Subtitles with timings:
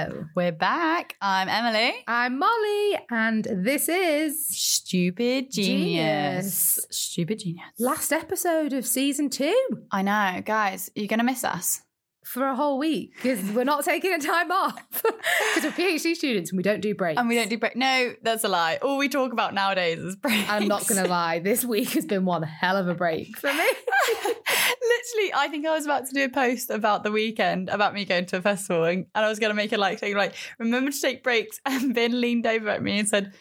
[0.00, 0.24] Hello.
[0.34, 1.14] We're back.
[1.20, 1.92] I'm Emily.
[2.06, 5.66] I'm Mollie, and this is Stupid genius.
[5.66, 6.86] Genius.
[6.90, 7.66] Stupid genius.
[7.78, 10.90] last episode of season two I know, guys.
[10.94, 11.82] You're gonna miss us.
[12.30, 16.50] For a whole week because we're not taking a time off because we're PhD students
[16.50, 17.18] and we don't do breaks.
[17.18, 17.74] And we don't do break.
[17.74, 18.78] No, that's a lie.
[18.82, 20.48] All we talk about nowadays is breaks.
[20.48, 23.52] I'm not going to lie, this week has been one hell of a break for
[23.52, 23.58] me.
[24.14, 28.04] Literally, I think I was about to do a post about the weekend about me
[28.04, 30.34] going to a festival, and, and I was going to make a like saying like,
[30.60, 31.60] remember to take breaks.
[31.66, 33.32] And Ben leaned over at me and said,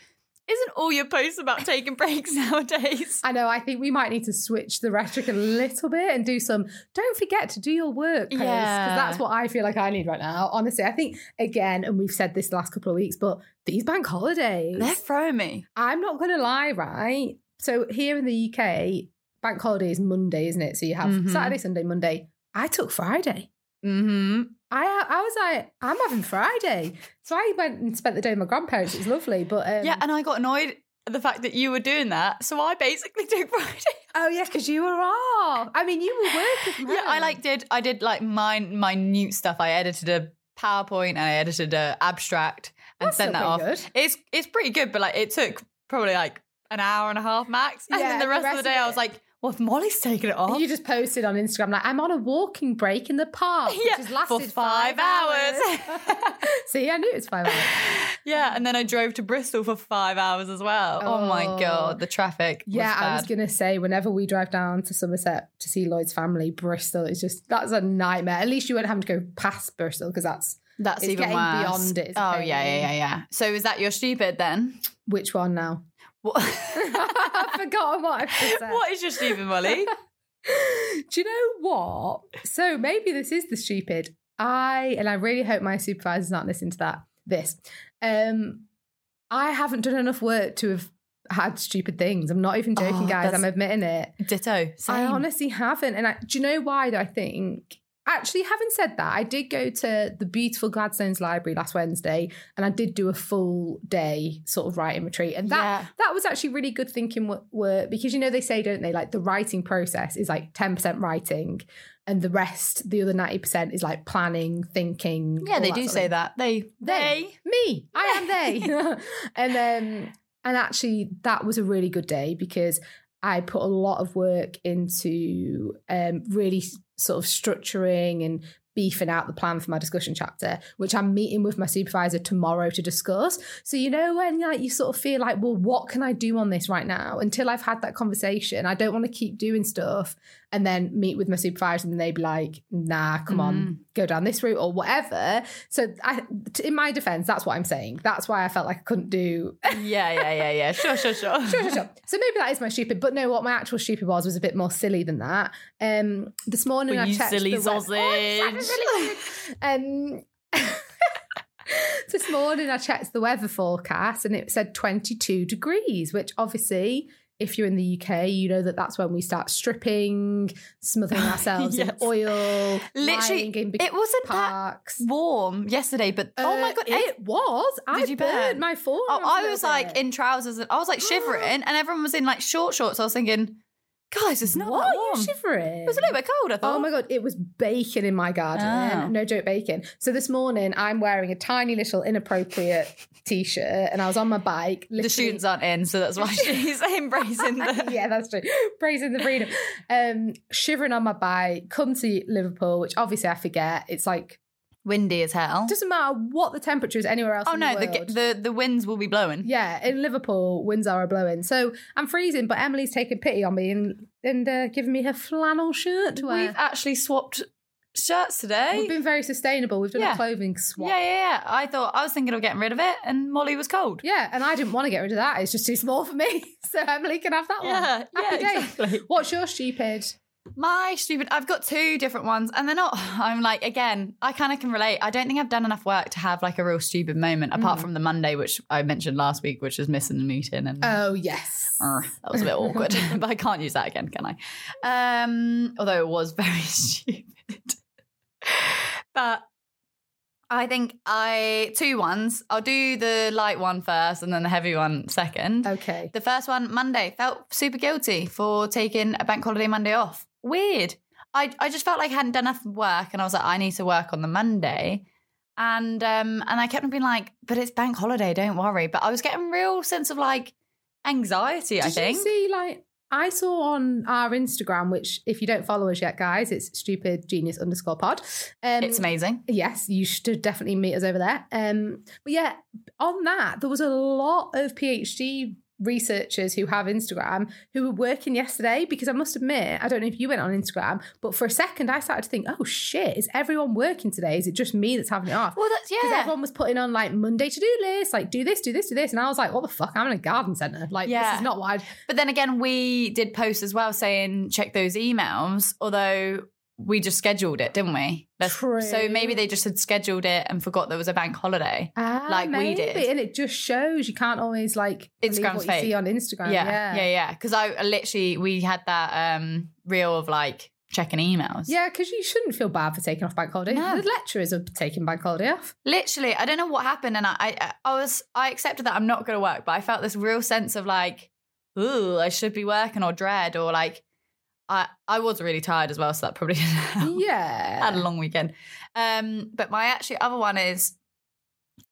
[0.50, 4.24] "Isn't all your posts about taking breaks nowadays?" I know, I think we might need
[4.26, 7.92] to switch the rhetoric a little bit and do some, don't forget to do your
[7.92, 8.30] work.
[8.30, 8.96] Because Yeah.
[8.96, 10.50] that's what I feel like I need right now.
[10.52, 13.84] Honestly, I think, again, and we've said this the last couple of weeks, but these
[13.84, 14.78] bank holidays.
[14.80, 15.66] They're throwing me.
[15.76, 17.38] I'm not going to lie, right?
[17.60, 19.10] So here in the UK,
[19.42, 20.78] bank holiday is Monday, isn't it?
[20.78, 21.30] So you have Mhm.
[21.32, 22.30] Saturday, Sunday, Monday.
[22.56, 23.52] I took Friday.
[23.86, 24.42] Mm-hmm.
[24.72, 26.94] I I was like, I'm having Friday.
[27.24, 28.94] So I went and spent the day with my grandparents.
[28.96, 29.44] It was lovely.
[29.44, 30.76] But um, Yeah, and I got annoyed
[31.08, 33.80] at the fact that you were doing that, so I basically took Friday.
[34.16, 35.70] oh yeah, because you were off.
[35.74, 36.90] I mean, you were working.
[36.90, 39.58] Yeah, I like did I did like mine minute stuff.
[39.60, 43.62] I edited a PowerPoint and I edited a abstract and That's sent that off.
[43.62, 43.80] good.
[43.96, 47.48] It's it's pretty good, but like it took probably like an hour and a half
[47.50, 47.88] max.
[47.90, 50.30] And Yeah, then the rest, of the day, I was like, well, if Mollie's taking
[50.32, 50.60] it off.
[50.60, 53.80] You just posted on Instagram like I'm on a walking break in the park, which
[53.86, 55.56] Yeah, has lasted for five hours.
[56.68, 57.56] See, I knew it was five hours.
[58.26, 61.02] yeah, and then I drove to Bristol for five hours as well.
[61.04, 61.58] Oh, my Oh.
[61.60, 62.64] god, the traffic.
[62.68, 66.52] Yeah, I was gonna say whenever we drive down to Somerset to see Lloyd's family,
[66.52, 68.36] Bristol is just that's a nightmare.
[68.38, 71.62] At least you won't have to go past Bristol because that's That's even worse.
[71.62, 73.22] beyond it, Oh yeah, yeah, yeah, yeah.
[73.32, 74.80] So is that your stupid then?
[75.08, 75.84] which one now?
[76.22, 78.72] What, I've forgotten what I've just said.
[78.72, 79.86] what is your stupid, Mollie?
[81.12, 82.22] Do you know what?
[82.46, 84.16] So maybe this is the stupid.
[84.38, 87.02] I and I really hope my supervisor's not listening to that.
[87.26, 87.58] This.
[88.02, 88.66] Um
[89.32, 90.92] I haven't done enough work to have
[91.30, 92.32] had stupid things.
[92.32, 93.34] I'm not even joking, Oh, guys.
[93.34, 94.12] I'm admitting it.
[94.28, 94.72] Ditto.
[94.78, 94.96] Same.
[94.96, 95.94] I honestly haven't.
[95.96, 96.90] And I, do you know why?
[96.90, 97.79] Though I think
[98.10, 102.66] actually, having said that, I did go to the beautiful Gladstone's Library last Wednesday, and
[102.66, 105.88] I did do a full day sort of writing retreat, and that Yeah.
[106.00, 108.92] that was actually really good thinking wo- work because you know they say, don't they?
[108.92, 111.62] Like the writing process is like ten percent writing.
[112.08, 115.44] And the rest, the other ninety percent, is like planning, thinking.
[115.46, 116.10] Yeah, they do say thing.
[116.10, 116.34] that.
[116.40, 117.30] They, They.
[117.46, 118.62] me i am they
[119.36, 122.80] and um and actually that was a really good day because
[123.24, 126.64] i put a lot of work into um really
[126.98, 128.44] sort of structuring and
[128.76, 132.70] beefing out the plan for my discussion chapter which i'm meeting with my supervisor tomorrow
[132.70, 133.40] to discuss.
[133.64, 136.38] So you know when like you sort of feel like well what can i do
[136.38, 137.20] on this right now?
[137.20, 140.16] Until i've had that conversation i don't want to keep doing stuff
[140.52, 144.24] and then meet with my supervisor and they'd be like nah come on go down
[144.24, 146.22] this route or whatever so I,
[146.64, 149.58] in my defense that's what i'm saying that's why i felt like i couldn't do
[149.80, 150.72] yeah, yeah, yeah, yeah.
[150.80, 151.48] Sure, sure, sure.
[151.48, 151.90] sure, sure, sure.
[152.08, 154.42] so maybe that is my stupid but no what my actual stupid was was a
[154.42, 155.52] bit more silly than that
[155.82, 157.98] um this morning Well, i you checked silly the web- sausage.
[158.00, 159.56] Oh, I'm silly sausage.
[159.62, 160.24] um
[162.12, 167.08] this morning I checked the weather forecast and it said 22 degrees, which obviously,
[167.40, 170.52] if you're in the UK, you know that that's when we start stripping,
[170.82, 171.90] smothering ourselves Yes.
[171.90, 176.86] in oil, Literally, lying in it wasn't that warm yesterday, but oh my Uh, god,
[176.88, 177.80] it was.
[177.88, 178.60] I Did you burned burn?
[178.60, 179.08] my forearms.
[179.10, 179.98] Oh, I was like bit.
[180.06, 183.00] in trousers and I was like shivering, and everyone was in like short shorts.
[183.00, 183.56] I was thinking,
[184.12, 184.86] guys, it's not what?
[184.86, 185.18] that warm.
[185.18, 185.84] You shivering?
[185.84, 186.52] It was a little bit cold.
[186.52, 186.76] I thought.
[186.76, 188.66] Oh my god, it was bacon in my garden.
[188.66, 189.08] Oh.
[189.08, 189.84] No joke, bacon.
[190.00, 194.38] So this morning I'm wearing a tiny little inappropriate t-shirt, and I was on my
[194.38, 194.88] bike.
[194.90, 197.88] The students aren't in, so that's why she's embracing the.
[197.92, 198.42] yeah, that's true.
[198.80, 199.50] Praising the freedom.
[199.90, 203.86] Um, shivering on my bike, come to Liverpool, which obviously I forget.
[203.88, 204.40] It's like
[204.90, 205.66] Windy as hell.
[205.70, 207.48] doesn't matter what the temperature is anywhere else.
[207.50, 209.44] oh in no, the, the, the the winds will be blowing.
[209.46, 211.44] yeah, in Liverpool, winds are blowing.
[211.44, 215.14] So I'm freezing, but Emily's taking pity on me and and uh, giving me her
[215.14, 216.48] flannel shirt to wear.
[216.48, 217.42] We've actually swapped
[217.96, 218.76] shirts today.
[218.78, 219.80] We've been very sustainable.
[219.82, 220.14] We've done Yeah.
[220.14, 220.90] a clothing swap.
[220.90, 221.44] yeah, yeah, yeah.
[221.46, 224.02] I thought I was thinking of getting rid of it, and Mollie was cold.
[224.04, 225.42] Yeah, and I didn't want to get rid of that.
[225.42, 226.44] It's just too small for me.
[226.72, 228.08] So Emily can have that Yeah, one.
[228.16, 228.64] yeah, Happy days.
[228.74, 229.00] exactly.
[229.08, 230.06] What's your stupid?
[230.56, 231.28] My stupid.
[231.32, 232.94] I've got two different ones, and they're not.
[232.98, 235.00] I'm like, again, I kind of can relate.
[235.02, 237.80] I don't think I've done enough work to have like a real stupid moment, apart
[237.80, 237.82] Mm.
[237.82, 241.14] from the Monday, which I mentioned last week, which was missing the meeting, and Oh
[241.14, 241.78] yes.
[241.82, 242.96] Ugh, that was a bit awkward.
[243.18, 244.26] but I can't use that again, can
[244.84, 245.24] I?
[245.24, 247.24] Um, although it was very stupid.
[249.14, 249.42] but
[250.50, 252.44] I think I two ones.
[252.50, 255.68] I'll do the light one first, and then the heavy one second.
[255.68, 256.10] Okay.
[256.14, 260.26] The first one, Monday, felt super guilty for taking a bank holiday Monday off.
[260.44, 260.96] Weird.
[261.34, 263.58] I, I just felt like I hadn't done enough work and I was like, I
[263.58, 265.06] need to work on the Monday.
[265.58, 268.88] And um, and I kept on being like, but it's bank holiday, don't worry.
[268.88, 270.54] But I was getting real sense of like
[271.06, 272.18] anxiety, I think.
[272.18, 276.18] you see like I saw on our Instagram, which if you don't follow us yet,
[276.18, 278.22] guys, it's stupid genius underscore pod.
[278.62, 279.44] Um, it's amazing.
[279.48, 281.46] Yes, you should definitely meet us over there.
[281.52, 282.54] Um, but yeah,
[283.00, 288.36] on that, there was a lot of PhD researchers who have Instagram who were working
[288.36, 291.46] yesterday because I must admit, I don't know if you went on Instagram, but for
[291.46, 294.38] a second I started to think, oh shit, is everyone working today?
[294.38, 295.56] Is it just me that's having it off?
[295.56, 295.98] Well, that's yeah.
[296.02, 298.90] Because everyone was putting on like Monday to do list, like do this, do this,
[298.90, 299.12] do this.
[299.12, 299.92] And I was like, what the fuck?
[299.96, 300.88] I'm in a garden centre.
[300.92, 301.32] Like, Yeah.
[301.32, 301.84] this is not what I'd.
[302.08, 306.44] But then again, we did post as well saying check those emails, although
[306.86, 308.30] we just scheduled it, didn't we?
[308.40, 308.82] Let's- True.
[308.82, 311.92] So maybe they just had scheduled it and forgot there was a bank holiday.
[311.98, 312.96] Like we did.
[312.96, 315.84] Ah, And it just shows you can't always like believe Instagram's what fake.
[315.84, 316.54] you see on Instagram.
[316.54, 316.96] yeah, Yeah.
[316.96, 317.34] yeah, yeah.
[317.34, 321.66] Because I I literally we had that um reel of like checking emails.
[321.68, 323.74] Yeah, because you shouldn't feel bad for taking off bank holiday.
[323.74, 324.02] No.
[324.02, 325.76] The lecturers are taking bank holiday off.
[325.86, 329.06] Literally, I don't know what happened, and I I, I was I accepted that I'm
[329.06, 331.30] not going to work, but I felt this real sense of like,
[331.78, 334.02] ooh, I should be working or dread or like.
[334.70, 336.56] I, I was really tired as well, so that probably.
[337.20, 337.86] Yeah.
[337.86, 338.54] Had a long weekend.
[338.96, 340.94] Um, but my actually other one is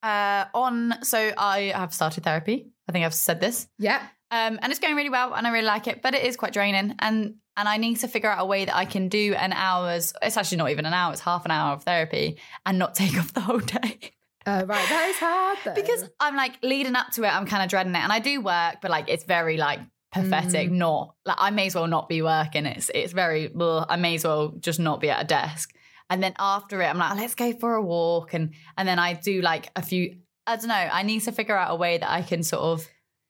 [0.03, 0.93] uh, on.
[1.03, 2.67] So I have started therapy.
[2.87, 4.01] I think I've said this, yeah.
[4.31, 6.01] um, and it's going really well, and I really like it.
[6.01, 8.75] But it is quite draining, and and I need to figure out a way that
[8.75, 10.13] I can do an hour's.
[10.21, 13.17] It's actually not even an hour; it's half an hour of therapy, and not take
[13.17, 14.11] off the whole day.
[14.45, 14.87] Uh, right.
[14.87, 15.73] That is hard though.
[15.73, 18.39] because I'm like leading up to it, I'm kind of dreading it, and I do
[18.39, 19.81] work, but like it's very like
[20.11, 20.69] pathetic.
[20.69, 20.73] Mm.
[20.73, 22.65] Not like I may as well not be working.
[22.65, 23.49] It's it's very.
[23.53, 25.73] Well, I may as well just not be at a desk.
[26.09, 29.13] And then after it, I'm like, let's go for a walk, and and then I
[29.13, 30.17] do like a few.
[30.45, 30.73] I don't know.
[30.73, 32.87] I need to figure out a way that I can sort of.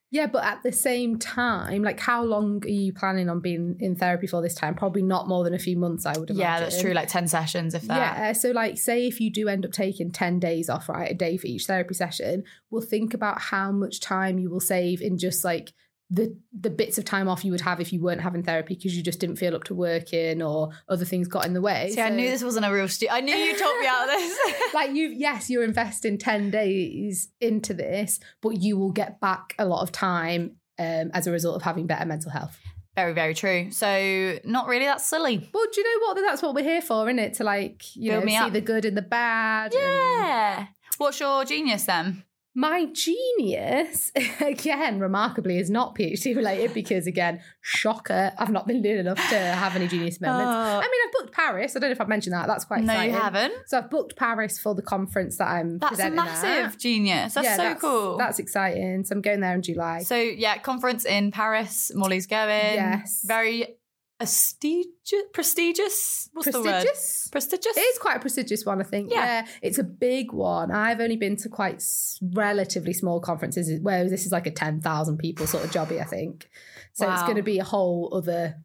[0.10, 3.96] yeah, but at the same time, like how long are you planning on being in
[3.96, 4.76] therapy for this time?
[4.76, 6.40] Probably not more than a few months, I would imagine.
[6.40, 6.94] Yeah, that's true.
[6.94, 8.18] Like ten sessions, if that.
[8.18, 11.14] Yeah, so like say if you do end up taking 10 days off, right, a
[11.14, 15.18] day for each therapy session, we'll think about how much time you will save in
[15.18, 15.74] just like
[16.10, 18.96] the the bits of time off you would have if you weren't having therapy because
[18.96, 21.92] you just didn't feel up to working or other things got in the way.
[21.94, 22.88] See, I knew this wasn't a real.
[22.88, 24.40] Stu- I knew you talked me out of this.
[24.74, 29.66] like you yes you're investing 10 days into this but you will get back a
[29.66, 32.58] lot of time um, as a result of having better mental health
[32.96, 33.70] very, very true.
[33.70, 35.48] So not really that silly.
[35.54, 38.10] well do you know what that's what we're here for isn't it to like you
[38.12, 38.54] Build know see up.
[38.54, 40.66] the good and the bad and- Yeah.
[40.98, 42.24] What's your genius then?
[42.60, 44.12] My genius
[44.42, 49.38] again remarkably is not phd related because again shocker i've not been doing enough to
[49.38, 50.80] have any genius moments Oh.
[50.80, 52.94] i mean i've booked paris i don't know if i've mentioned that that's quite no,
[52.94, 53.54] exciting you haven't.
[53.68, 56.80] so i've booked paris for the conference that i'm That's a presenting massive at.
[56.80, 57.34] genius.
[57.36, 58.18] That's Yeah, so cool.
[58.18, 61.92] that's exciting so i'm going there in july so yeah, conference in Paris.
[61.94, 62.50] Mollie's going.
[62.74, 63.24] Yes.
[63.24, 63.78] Very
[64.20, 65.24] prestigious.
[65.34, 66.30] Prestigious.
[66.34, 66.66] What's the word?
[66.86, 67.78] prestigious Prestigious.
[67.78, 69.12] It is quite a prestigious one, I think.
[69.12, 69.24] Yeah.
[69.42, 69.48] Yeah.
[69.62, 70.72] it's a big one.
[70.72, 75.18] I've only been to quite s- relatively small conferences, where this is like a 10,000
[75.18, 76.50] people sort of jobby, I think.
[76.94, 78.56] So it's going to be a whole other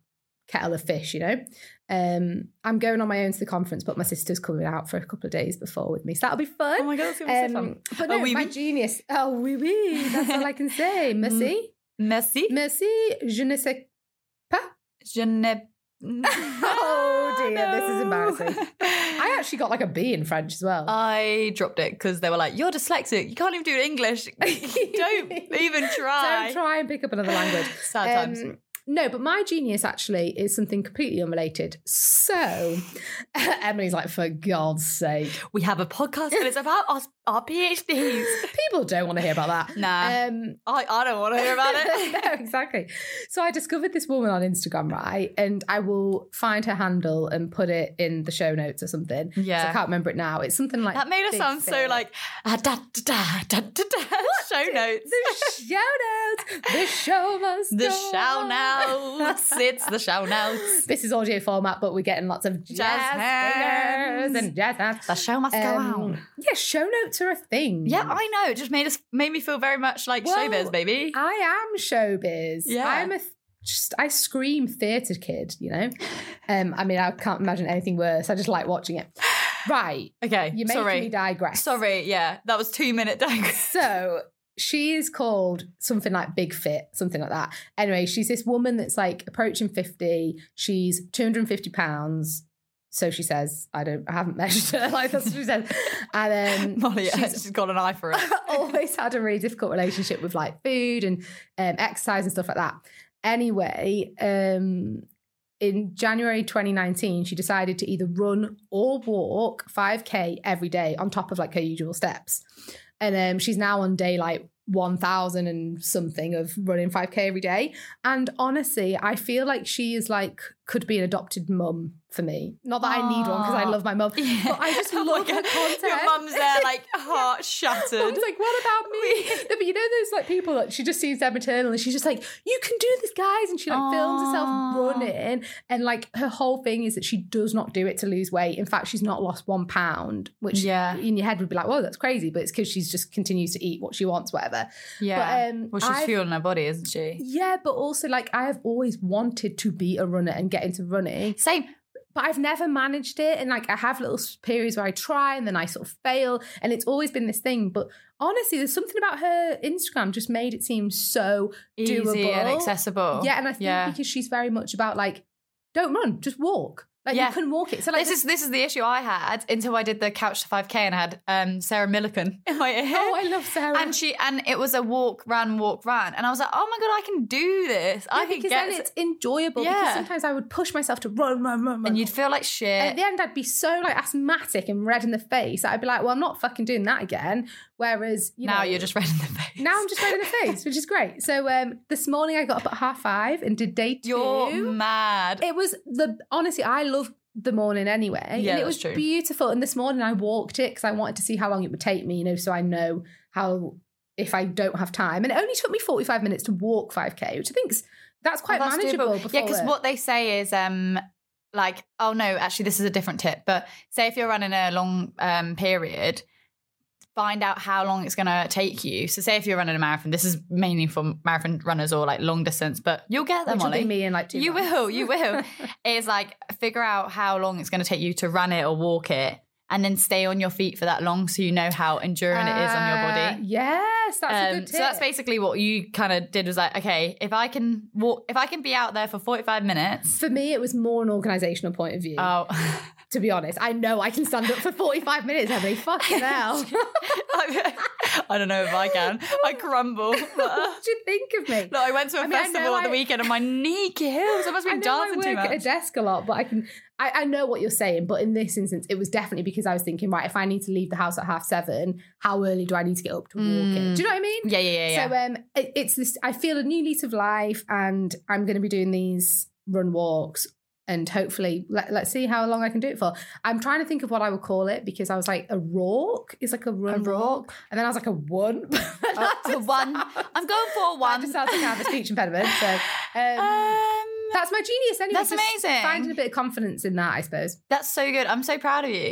[0.49, 1.37] kettle of fish, you know?
[1.89, 4.97] Um, I'm going on my own to the conference, but my sister's coming out for
[4.97, 6.15] a couple of days before with me.
[6.15, 6.79] So that'll be fun.
[6.81, 7.65] Oh my god, that's gonna be so fun.
[7.69, 8.51] Um, but Oh, no, oui, my oui.
[8.51, 9.03] genius.
[9.11, 10.09] Oh, oui, oui.
[10.11, 11.13] That's all I can say.
[11.17, 11.69] Merci.
[11.99, 12.49] Merci.
[12.51, 12.89] Merci.
[13.27, 13.87] Je ne sais
[15.17, 15.63] ne.
[16.05, 18.67] Oh, dear, this is embarrassing.
[18.81, 20.85] I actually got like a B in French as well.
[20.89, 23.29] I dropped it because they were like, "You're dyslexic.
[23.29, 24.25] You can't even do English.
[24.41, 27.67] Don't even try." Don't try and pick up another language.
[27.83, 28.43] Sad times.
[28.43, 31.77] Um, No, but my genius actually is something completely unrelated.
[31.87, 32.79] So,
[33.35, 38.25] Emily's like, for God's sake, We have a podcast and it's about us, our PhDs.
[38.71, 39.77] people don't want to hear about that.
[39.77, 42.13] Nah, Um, I, I don't want to hear about it.
[42.25, 42.89] no, exactly.
[43.29, 45.33] So I discovered this woman on Instagram, right?
[45.39, 49.33] And I will find her handle and put it in the show notes or something.
[49.37, 49.69] Yeah.
[49.69, 50.41] I can't remember it now.
[50.41, 52.13] It's something like That made us sound so like
[52.45, 54.17] ah, da, da, da, da, da, da.
[54.51, 55.11] show notes.
[55.11, 56.45] the show notes.
[56.73, 58.49] The show must The go show on.
[59.19, 59.53] Notes.
[59.57, 60.87] It's the show notes.
[60.87, 65.07] This is audio format, but we're getting lots of jazz, fingers and jazz hands.
[65.07, 66.19] The show must go Um, on.
[66.39, 67.87] Yeah, show notes are a thing.
[67.87, 68.51] Yeah, I know.
[68.51, 71.13] It just made us made me feel very much like Well, showbiz, baby.
[71.15, 71.33] I
[71.73, 72.63] am showbiz.
[72.67, 72.87] Yeah.
[72.87, 73.31] I'm a th-
[73.65, 75.91] just I scream theatre kid, you know.
[76.49, 78.29] Um, I mean, I can't imagine anything worse.
[78.29, 79.07] I just like watching it.
[79.69, 81.01] Right, okay, you're making sorry.
[81.03, 81.63] me digress.
[81.63, 83.69] Sorry, yeah, that was two minute digress.
[83.71, 84.23] So
[84.59, 87.55] she is called something like Big Fit, something like that.
[87.79, 90.37] Anyway, she's this woman that's like approaching 50.
[90.55, 92.45] She's 250 pounds.
[92.91, 94.89] So she says, I don't, I haven't measured her.
[94.93, 95.71] Like that's what she says.
[96.13, 98.21] And um, Mollie, she's she's got an eye for it.
[98.49, 101.23] always had a really difficult relationship with like food and
[101.57, 102.75] um, exercise and stuff like that.
[103.25, 105.05] Anyway, um,
[105.61, 111.31] in January 2019, she decided to either run or walk 5K every day on top
[111.33, 112.45] of like her usual steps.
[113.03, 117.75] And um, she's now on day like 1000 and something of running 5k every day.
[118.05, 122.55] And honestly i feel like she is like could be an adopted mum for me
[122.65, 124.43] not that i need one because i love my mum Yeah.
[124.49, 125.45] but i just love her God.
[125.45, 128.01] content Your mum's there, like heart shattered.
[128.15, 129.25] was like, what about me?
[129.49, 131.95] no, but you know those like people that she just sees their maternal and she's
[131.95, 136.09] just like, you can do this, guys, and she like films herself running, and like
[136.17, 138.59] her whole thing is that she does not do it to lose weight.
[138.59, 140.97] In fact, she's not lost one pound, which Yeah.
[140.97, 143.53] in your head would be like, whoa, that's crazy, but it's because she's just continues
[143.55, 144.69] to eat what she wants, whatever.
[145.01, 145.49] yeah.
[145.49, 147.17] But um, well, she's I've- fueling her body, isn't she?
[147.21, 150.85] yeah, but also like I have always wanted to be a runner and get into
[150.85, 151.65] running, Same.
[152.15, 153.39] but I've never managed it.
[153.39, 156.43] And like I have little periods where I try and then I sort of fail,
[156.61, 157.71] and it's always been this thing.
[157.71, 157.89] But
[158.21, 162.33] honestly, there's something about her Instagram just made it seem so Easy Doable.
[162.37, 163.23] and accessible.
[163.25, 163.39] yeah.
[163.39, 163.91] And I think Yeah.
[163.91, 165.25] because she's very much about like,
[165.75, 166.87] don't run, just walk.
[167.05, 167.29] Like Yeah.
[167.29, 167.83] you can walk it.
[167.83, 170.43] So like this is this is the issue I had until I did the couch
[170.43, 172.85] to 5k and I had um, Sarah Millican in my ear.
[172.87, 173.77] oh, I love Sarah.
[173.79, 176.69] and she and it was a walk, run, walk, run, and I was like, oh
[176.71, 178.07] my god, I can do this.
[178.11, 178.71] I yeah, can because get.
[178.71, 179.65] then it's enjoyable.
[179.65, 179.73] Yeah.
[179.81, 181.87] Because sometimes I would push myself to run, run, run, run.
[181.87, 182.69] and you'd feel like shit.
[182.69, 185.81] And at the end, I'd be so like asthmatic and red in the face I'd
[185.81, 187.49] be like, well, I'm not fucking doing that again.
[187.83, 189.59] Whereas you now know, you're just red in the face.
[189.59, 191.21] now I'm just red in the face, which is great.
[191.23, 194.73] So um, this morning I got up at half five and did day 2 You're
[194.73, 195.41] mad.
[195.43, 198.95] it was the honestly, I love the morning anyway, Yeah, and it was true.
[198.95, 199.49] beautiful.
[199.49, 201.81] And this morning I walked it because I wanted to see how long it would
[201.81, 203.77] take me, you know, so I know how
[204.17, 205.25] if I don't have time.
[205.25, 207.83] And it only took me 45 minutes to walk 5k, which I think is
[208.23, 209.15] that's quite Oh, that's manageable.
[209.19, 211.01] Before Yeah, because what they say is um
[211.55, 213.41] like, oh no, actually this is a different tip.
[213.47, 216.23] But say if you're running a long um period,
[217.15, 219.07] find out how long it's gonna take you.
[219.09, 222.21] So say if you're running a marathon, this is mainly for marathon runners or like
[222.21, 224.39] long distance, but you'll get them, which will be me in like two.
[224.41, 224.71] You months.
[224.73, 225.43] will, you will.
[225.85, 228.75] is like figure out how long it's going to take you to run it or
[228.77, 229.39] walk it,
[229.69, 232.51] and then stay on your feet for that long, so you know how enduring it
[232.65, 233.43] is on your Uh, body.
[233.45, 234.73] Yes, that's a Um, good tip.
[234.77, 238.25] so that's basically what you kind of did was like, okay, if I can walk,
[238.29, 240.19] if I can be out there for forty five minutes.
[240.19, 242.17] For me, it was more an organizational point of view.
[242.19, 242.47] Oh,
[243.13, 245.75] to be honest, I know I can stand up for 45 minutes, Emily.
[245.75, 246.65] Fucking hell.
[247.35, 247.75] I,
[248.29, 249.21] I don't know if I can.
[249.45, 250.13] I crumble.
[250.13, 251.69] But, what do you think of me?
[251.73, 253.91] no, I went to a I mean, festival at the I- weekend and my knee
[253.91, 254.47] kills.
[254.47, 256.45] I must I be I dancing work too at a desk a lot, but I
[256.45, 256.67] can.
[256.99, 259.73] I, I know what you're saying, but in this instance, it was definitely because I
[259.73, 262.65] was thinking, right, if I need to leave the house at half seven, how early
[262.65, 263.81] do I need to get up to walk it?
[263.81, 263.97] Mm.
[263.97, 264.43] Do you know what I mean?
[264.45, 264.89] Yeah, yeah, yeah.
[264.89, 265.09] yeah.
[265.09, 266.17] So um, it, it's this.
[266.23, 269.93] I feel a new lease of life, and I'm going to be doing these run
[269.93, 270.47] walks,
[270.93, 273.13] and hopefully, let, let's see how long I can do it for.
[273.45, 275.59] I'm trying to think of what I would call it because I was like, a
[275.59, 278.59] walk is like a run A walk, and then I was like a one.
[279.13, 279.95] That a one.
[279.95, 282.49] sounds- I'm going for a That just sounds like I have a speech impediment.
[282.61, 285.01] So um, Um, that's my genius.
[285.01, 285.83] Anyway, That's amazing.
[285.83, 287.59] Finding a bit of confidence in that, I suppose.
[287.69, 288.27] That's so good.
[288.27, 289.11] I'm so proud of you.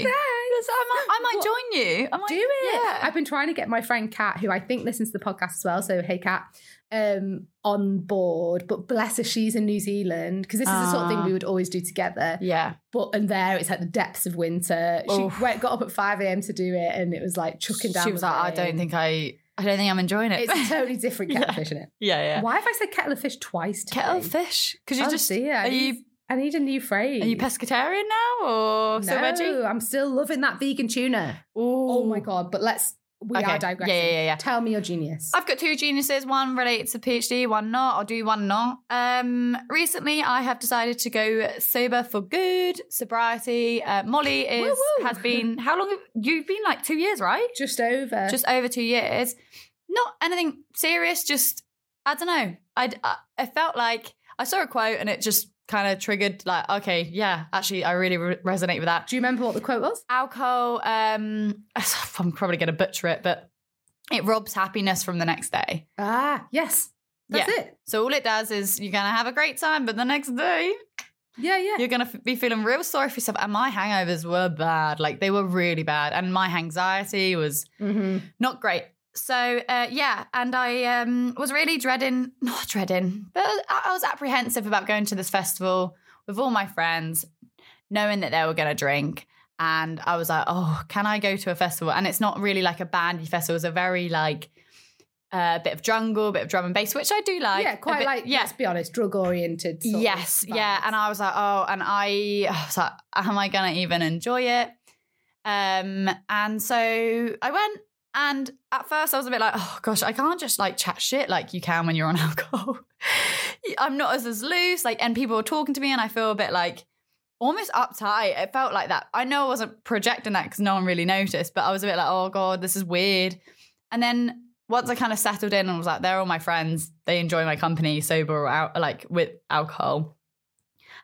[0.52, 2.08] I might, I might join you.
[2.12, 2.74] I might, Do it.
[2.84, 2.98] Yeah.
[3.02, 5.54] I've been trying to get my friend Kat, who I think listens to the podcast
[5.56, 5.82] as well.
[5.82, 6.44] So hey, Kat,
[6.92, 8.64] um, on board.
[8.68, 11.26] But bless her, she's in New Zealand because this is the sort of thing Ah.
[11.26, 12.38] we would always do together.
[12.40, 12.74] yeah.
[12.92, 15.02] But and there, it's like the depths of winter.
[15.08, 16.40] She went, got up at five a.m.
[16.42, 18.04] to do it, and it was like chucking down.
[18.06, 20.40] She was like, I don't think I, I don't think I'm enjoying it.
[20.48, 21.50] it's a totally different kettle Yeah.
[21.50, 21.88] of fish in it.
[22.00, 22.40] yeah, yeah.
[22.42, 23.84] Why have I said kettle of fish twice?
[23.84, 24.00] Today?
[24.00, 24.76] Kettle fish?
[24.84, 27.22] Because you Oh, just dear, I are you I need a new phrase.
[27.22, 29.66] are you pescatarian now or no, veggie?
[29.68, 31.44] I'm still loving that vegan tuna.
[31.56, 32.50] Oh my god!
[32.52, 33.50] But let's we Okay.
[33.50, 33.94] are digressing.
[33.94, 34.36] Yeah, yeah, yeah.
[34.36, 35.30] Tell me your genius.
[35.34, 37.96] I've got two geniuses, one related to PhD, one not.
[37.96, 38.78] I'll do one not.
[38.88, 43.82] Um, recently, I have decided to go sober for good, sobriety.
[43.82, 45.06] Uh, Mollie is Woo-woo.
[45.06, 45.90] has been how long?
[45.90, 47.46] Have, you've been like two years, right?
[47.58, 48.28] Just over.
[48.30, 49.34] Just over two years.
[49.88, 51.24] Not anything serious.
[51.24, 51.62] Just
[52.06, 52.56] I don't know.
[52.76, 56.42] I'd, I I felt like I saw a quote and it just kind of triggered.
[56.44, 59.60] Like, okay, yeah, actually, I really re- resonate with that Do you remember what the
[59.62, 60.04] quote was?
[60.10, 61.54] alcohol um
[62.18, 63.50] i'm probably going to butcher it but
[64.12, 66.90] it robs happiness from the next day Ah, yes.
[67.30, 67.60] That's Yeah.
[67.62, 67.78] it.
[67.86, 70.30] so all it does is you're going to have a great time but the next
[70.34, 70.72] day
[71.38, 71.76] Yeah, yeah.
[71.78, 74.98] you're going to f- be feeling real sorry for yourself and my hangovers were bad
[75.00, 80.24] like they were really bad and my anxiety was hmm not great so uh, yeah
[80.34, 85.14] and i um, was really dreading not dreading but I, was apprehensive about going to
[85.14, 87.24] this festival with all my friends
[87.90, 89.26] knowing that they were going to drink.
[89.58, 91.92] And i was like oh can i go to a festival?
[91.92, 94.48] And it's not really like a bandy festival it's a very like
[95.32, 97.76] a bit of jungle a bit of drum and bass which i do like yeah,
[97.76, 98.38] quite bit- like, yeah.
[98.38, 99.78] let's be honest, drug oriented.
[99.84, 103.72] yes yeah and i was like oh and i, I was like am i gonna
[103.72, 104.70] even enjoy it?
[105.44, 107.80] Um and so i went
[108.14, 111.00] And at first, I was a bit like, oh gosh, I can't just like chat
[111.00, 112.78] shit like you can when you're on alcohol.
[113.78, 114.84] I'm not as, as loose.
[114.84, 116.86] Like, and people were talking to me, and I feel a bit like
[117.38, 118.38] almost uptight.
[118.40, 119.06] It felt like that.
[119.14, 121.86] I know I wasn't projecting that because no one really noticed, but I was a
[121.86, 123.38] bit like, oh god, this is weird.
[123.92, 126.92] And then once I kind of settled in and was like, they're all my friends.
[127.06, 130.16] They enjoy my company, sober or out, like with alcohol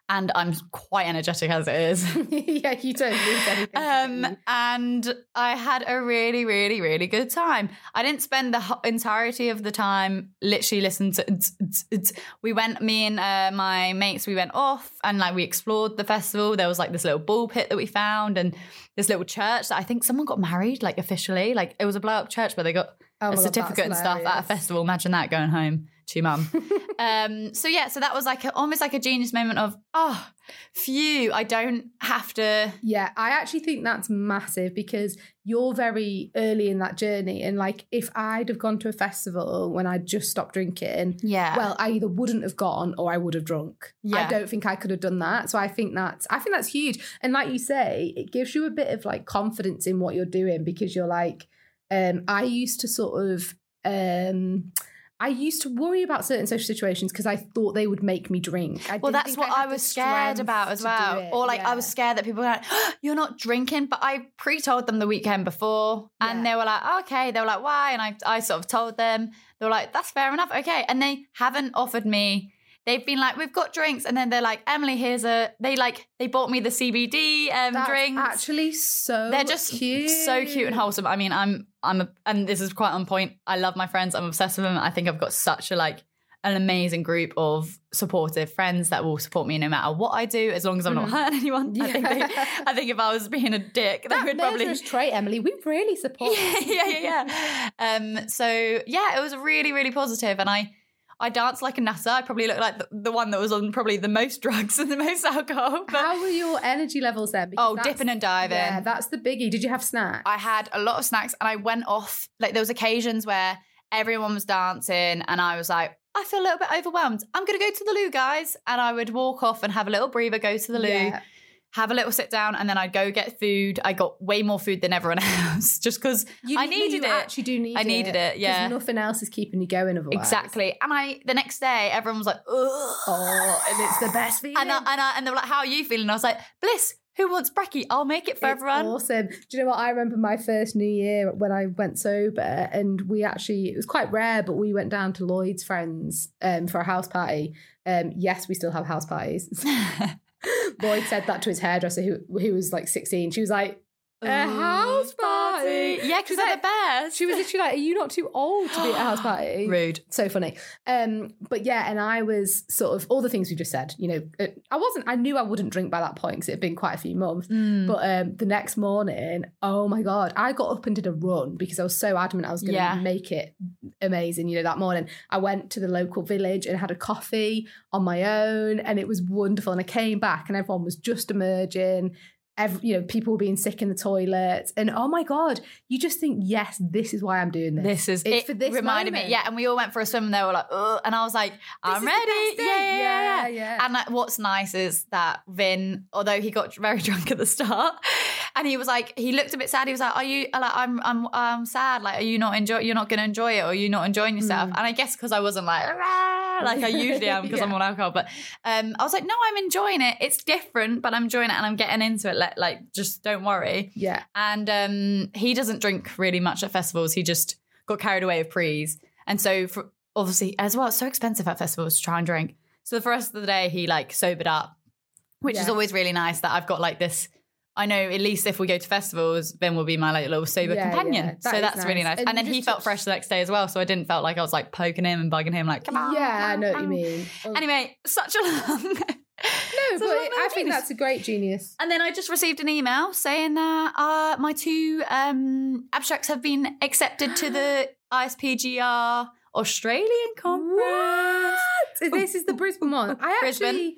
[0.09, 2.17] and I'm quite energetic as it is.
[2.31, 3.69] yeah, you don't lose anything.
[3.75, 7.71] Um, and I had a really, really, really good time.
[7.95, 11.31] I didn't spend the entirety of the time literally listening to.
[11.31, 12.13] It's, it's, it's.
[12.43, 16.05] We went, me and uh, my mates, we went off and like we explored the
[16.05, 16.57] festival.
[16.57, 18.55] There was like this little ball pit that we found and
[18.97, 21.55] this little church that I think someone got married like officially.
[21.55, 23.97] Like it was a blow up church where they got Oh a God, certificate and
[23.97, 24.83] stuff at a festival.
[24.83, 26.49] Imagine that going home to mum.
[26.99, 30.29] um, so yeah, so that was like a, almost like a genius moment of oh,
[30.73, 32.73] phew, I don't have to.
[32.83, 37.43] Yeah, I actually think that's massive because you're very early in that journey.
[37.43, 41.57] And like, if I'd have gone to a festival when I just stopped drinking, Yeah,
[41.57, 43.93] well, I either wouldn't have gone or I would have drunk.
[44.03, 44.27] Yeah.
[44.27, 45.51] I don't think I could have done that.
[45.51, 47.05] So I think that's I think that's huge.
[47.21, 50.25] And like you say, it gives you a bit of like confidence in what you're
[50.25, 51.49] doing because you're like,
[51.91, 54.73] um, I used to sort of um
[55.19, 58.39] I used to worry about certain social situations because I thought they would make me
[58.39, 58.91] drink.
[58.93, 61.31] I well, that's what had I was scared about as well.
[61.33, 62.65] Or like I was scared that people were like,
[63.01, 66.51] "You're not drinking," but I pre-told them the weekend before, and Yeah.
[66.51, 69.31] they were like, "Okay." They were like, "Why?" And I, I sort of told them.
[69.59, 72.53] They were like, "That's fair enough, okay." And they haven't offered me.
[72.85, 76.07] They've been like, "We've got drinks," and then they're like, "Emily, here's a." They like
[76.19, 78.21] they bought me the CBD um, That's drinks.
[78.23, 80.11] actually so they're just cute.
[80.11, 81.07] so cute and wholesome.
[81.07, 83.33] I mean, I'm I'm a, and this is quite on point.
[83.47, 84.15] I love my friends.
[84.15, 84.77] I'm obsessed with them.
[84.79, 86.03] I think I've got such a like
[86.45, 90.51] an amazing group of supportive friends that will support me no matter what I do,
[90.51, 91.11] as long as I'm not Mhm.
[91.11, 91.81] hurting anyone.
[91.81, 92.23] I think they,
[92.67, 95.41] I think if I was being a dick, they That would probably trait, Emily.
[95.41, 96.33] We really support.
[96.39, 97.71] yeah, yeah, yeah, yeah.
[98.21, 98.47] Um, so
[98.87, 100.71] yeah, it was really, really positive, and I,
[101.19, 102.11] I danced like a nutter.
[102.11, 104.91] I probably looked like the, the one that was on probably the most drugs and
[104.91, 105.85] the most alcohol.
[105.87, 107.51] But How were your energy levels then?
[107.51, 108.57] Because oh, dipping and diving.
[108.57, 109.51] Yeah, that's the biggie.
[109.51, 110.23] Did you have snacks?
[110.27, 112.29] I had a lot of snacks, and I went off.
[112.39, 113.59] Like there was occasions where
[113.93, 115.97] everyone was dancing, and I was like.
[116.19, 117.23] I feel a little bit overwhelmed.
[117.35, 118.57] I'm going to go to the loo, guys.
[118.67, 121.21] And I would walk off and have a little breather, go to the loo, Yeah.
[121.77, 123.79] Have a little sit down, and then I'd go get food.
[123.85, 127.09] I got way more food than everyone else just because You, I need- needed you
[127.09, 127.13] it.
[127.15, 128.67] actually do need I needed it, yeah.
[128.69, 130.19] nothing else is keeping you going otherwise.
[130.19, 130.77] Exactly.
[130.83, 132.97] And I, the next day, everyone was like, Ugh.
[133.07, 134.57] Oh, and it's the best feeling.
[134.59, 136.11] And, I, and, I, and they were like, how are you feeling?
[136.11, 137.85] I was like, Bliss, who wants brekkie?
[137.89, 138.87] I'll make it for It's everyone.
[138.87, 139.29] Awesome.
[139.29, 139.79] Do you know what?
[139.79, 142.41] I remember my first New Year when I went sober,
[142.73, 146.67] and we actually, it was quite rare, but we went down to Lloyd's friends um,
[146.67, 147.55] for a house party.
[147.87, 149.49] Um, yes, we still have house parties.
[150.83, 153.31] Lloyd said that to his hairdresser, who, who was like 16.
[153.31, 153.81] She was like,
[154.23, 155.99] a house party.
[156.03, 157.17] Yeah, because they're the best.
[157.17, 159.67] She was literally like, Are you not too old to be at a house party?
[159.69, 160.01] rude.
[160.11, 163.71] so funny um but yeah and i was sort of all the things we just
[163.71, 166.49] said you know it, i wasn't i knew i wouldn't drink by that point because
[166.49, 167.87] it had been quite a few months Mm.
[167.87, 171.57] but um the next morning oh my god i got up and did a run
[171.57, 172.95] because i was so adamant i was going to Yeah.
[172.97, 173.55] make it
[174.01, 177.67] amazing you know that morning i went to the local village and had a coffee
[177.93, 181.31] on my own and it was wonderful and i came back and everyone was just
[181.31, 182.15] emerging
[182.59, 186.19] Every, you know, people being sick in the toilets, and oh my god, you just
[186.21, 187.85] think, yes, this is why I'm doing this.
[187.85, 189.27] This is It's it for this reminded moment.
[189.27, 189.43] me, yeah.
[189.47, 191.35] And we all went for a swim, and they were like, Ugh, and I was
[191.35, 193.85] like, I'm ready, yeah, yeah, yeah, Yeah, yeah.
[193.85, 197.95] And like, what's nice is that Vin, although he got very drunk at the start,
[198.57, 199.87] and he was like, he looked a bit sad.
[199.87, 202.03] He was like, "Are you like, I'm, I'm, I'm sad.
[202.03, 202.79] Like, are you not enjoy?
[202.79, 204.79] You're not going to enjoy it, or are you not enjoying yourself?" Mm.
[204.79, 205.87] And I guess because I wasn't like,
[206.65, 208.27] like I usually am because I'm on alcohol, but
[208.65, 210.17] um, I was like, "No, I'm enjoying it.
[210.23, 212.37] It's different, but I'm enjoying it, and I'm getting into it.
[212.37, 217.13] Let, like, just don't worry." yeah, and um, he doesn't drink really much at festivals.
[217.13, 221.07] He just got carried away with prees, and so for obviously as well, it's so
[221.07, 222.55] expensive at festivals to try and drink.
[222.85, 224.79] So for the rest of the day, he like sobered up,
[225.41, 226.41] which is always really nice.
[226.41, 227.29] That I've got like this.
[227.77, 230.47] I know at least if we go to festivals, Ben will be my like little
[230.47, 231.27] sober Yeah, companion.
[231.27, 231.33] yeah.
[231.43, 232.17] That so that's really nice.
[232.17, 232.19] nice.
[232.21, 233.69] And And, then he felt fresh the next day as well.
[233.69, 235.97] So I didn't felt like I was like poking him and bugging him like, come
[235.97, 236.15] on.
[236.15, 237.27] yeah, I know what you mean.
[237.45, 238.83] Anyway, such a long.
[238.95, 241.75] no, such but I think that's a great genius.
[241.79, 246.41] And then I just received an email saying that uh, my two um, abstracts have
[246.43, 251.61] been accepted to the ISPGR Australian Conference.
[252.01, 252.13] What?
[252.13, 253.17] This is the Brisbane one.
[253.21, 253.97] I Brisbane.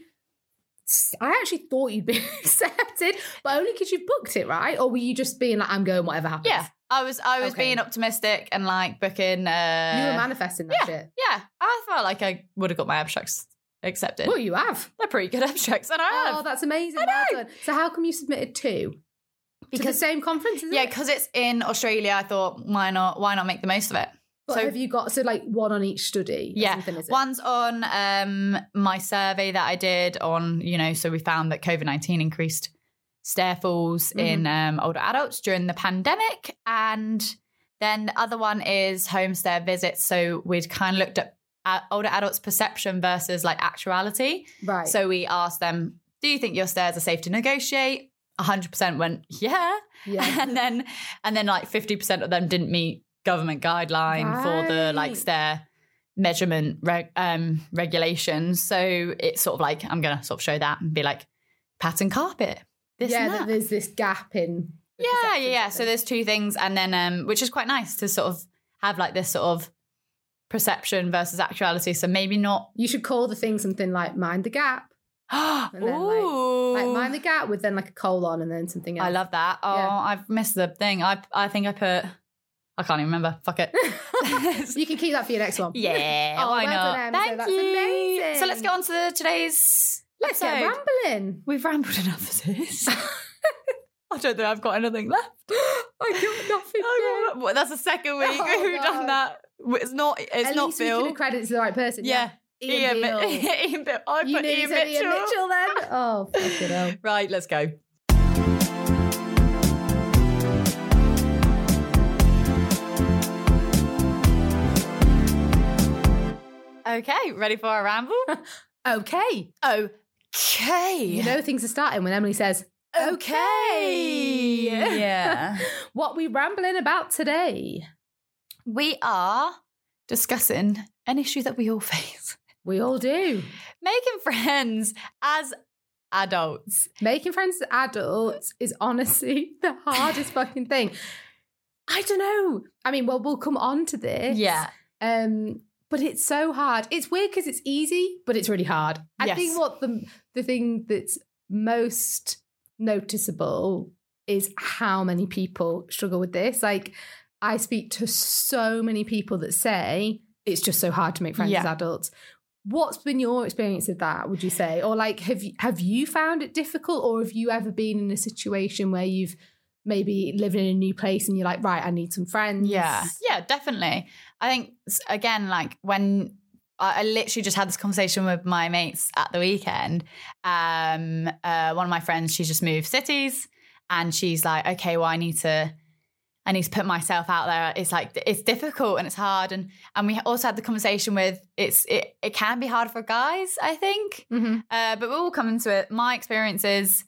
[1.20, 4.79] I actually thought you'd been accepted, but only because you booked it, right?
[4.79, 6.46] Or were you just being like, "I'm going, whatever happens"?
[6.48, 7.64] Yeah, I was I was Okay.
[7.64, 9.46] being optimistic and like booking.
[9.46, 10.87] Uh, you were manifesting that yeah.
[10.87, 11.11] shit.
[11.29, 13.46] yeah, I felt like I would have got my abstracts
[13.83, 14.27] accepted.
[14.29, 14.90] Well, you have.
[14.98, 16.44] They're pretty good abstracts, and I Oh, have.
[16.44, 17.01] that's amazing.
[17.01, 17.46] I Well.
[17.64, 18.94] So, how come you submitted two?
[19.74, 20.88] to the same conference, yeah, it?
[20.88, 22.14] because it's in Australia.
[22.16, 23.20] I thought why not?
[23.20, 24.09] Why not make the most of it?
[24.48, 26.52] But so have you got so like one on each study?
[26.56, 27.12] Yeah, something, is it?
[27.12, 31.62] One's on um, my survey that I did on, you know, so we found that
[31.62, 32.70] COVID 19 increased
[33.22, 34.18] stair falls Mm-hmm.
[34.20, 36.56] in um, older adults during the pandemic.
[36.66, 37.22] And
[37.80, 40.02] then the other one is home stair visits.
[40.02, 44.46] So we'd kind of looked at older adults' perception versus like actuality.
[44.64, 44.88] right.
[44.88, 48.11] So we asked them, do you think your stairs are safe to negotiate?
[48.40, 49.76] 100% went, yeah.
[50.06, 50.24] yeah.
[50.42, 50.84] and then
[51.24, 55.16] and then like 50% of them didn't meet government guideline for the like Right.
[55.24, 55.50] stair
[56.16, 58.78] measurement reg- um regulations so
[59.20, 61.26] it's sort of like i'm gonna sort of show that and be like
[61.78, 62.58] pattern carpet
[62.98, 63.48] this yeah, and that that.
[63.48, 64.72] there's this gap in.
[64.98, 68.08] yeah yeah yeah so there's two things and then um which is quite nice to
[68.08, 68.36] sort of
[68.82, 69.70] have like this sort of
[70.48, 74.50] perception versus actuality so maybe not you should call the thing something like mind the
[74.50, 74.90] gap.
[75.30, 76.72] then, like- Ooh.
[76.74, 79.06] Like mind the gap with then like a colon and then something else.
[79.06, 79.58] I love that.
[79.62, 79.88] Oh, Yeah.
[80.10, 81.02] I've missed the thing.
[81.02, 82.04] I I think I put.
[82.78, 83.38] I can't even remember.
[83.44, 83.70] Fuck it.
[84.76, 85.72] you can keep that for your next one.
[85.74, 86.94] Yeah, Oh, why not?
[87.12, 87.60] So Thank that's you.
[87.60, 88.40] amazing.
[88.40, 90.02] So let's get on to today's.
[90.20, 90.82] Let's get episode.
[91.04, 91.42] rambling.
[91.46, 92.88] We've rambled enough for this.
[94.10, 95.28] I don't think I've got anything left.
[95.50, 96.82] I got nothing.
[96.84, 99.38] I got- Well, that's the second week Oh, we've done that.
[99.82, 100.18] It's not.
[100.20, 101.04] It's At not least we Phil.
[101.06, 102.04] can credit to the right person.
[102.04, 102.30] yeah,
[102.62, 103.22] Ian, Mi- Beale.
[103.70, 103.98] Ian Bill.
[104.06, 104.88] I You put Ian Mitchell.
[104.88, 105.68] Ian Mitchell then?
[105.90, 106.94] Oh, fuck it up.
[107.02, 107.66] Right, let's go.
[116.98, 118.14] Okay, ready for a ramble?
[118.87, 119.50] Okay.
[119.66, 121.04] Okay.
[121.04, 122.64] You know things are starting when Emily says,
[122.98, 124.68] okay.
[124.70, 125.58] Yeah.
[125.92, 127.82] what we rambling about today?
[128.64, 129.52] we are
[130.06, 133.42] discussing an issue that we all face We all do.
[133.82, 135.52] making friends as
[136.12, 136.88] adults.
[137.02, 140.92] Making friends as adults is honestly the hardest fucking thing.
[141.88, 142.62] I don't know.
[142.87, 144.38] I mean, well, we'll come on to this.
[144.38, 144.70] Yeah.
[145.00, 146.87] Um, but it's so hard.
[146.90, 149.01] It's weird because it's easy, but it's really hard.
[149.18, 150.03] I think what the
[150.35, 151.18] the thing that's
[151.51, 152.38] most
[152.79, 153.90] noticeable
[154.27, 156.62] is how many people struggle with this.
[156.62, 156.92] Like,
[157.40, 161.53] I speak to so many people that say it's just so hard to make friends
[161.53, 161.61] Yeah.
[161.61, 162.11] as adults.
[162.64, 164.29] What's been your experience of that?
[164.29, 167.51] Would you say, or like, have you, have you found it difficult, or have you
[167.51, 169.37] ever been in a situation where you've
[169.85, 172.68] maybe living in a new place and you're like, right, I need some friends.
[172.68, 173.07] Yeah.
[173.27, 174.07] Yeah, definitely.
[174.40, 174.72] I think,
[175.09, 176.37] again, like when
[176.79, 180.05] I, literally just had this conversation with my mates at the weekend.
[180.44, 183.48] Um, uh, one of my friends, she's just moved cities
[183.90, 185.72] and she's like, okay, well, I need to.
[186.46, 187.74] I need to put myself out there.
[187.77, 191.38] It's like it's difficult and it's hard, and and we also had the conversation with
[191.59, 193.51] it's it, it can be hard for guys.
[193.61, 194.62] I think, Mhm.
[194.70, 195.90] uh, but we'll come into it.
[195.90, 197.05] My experience is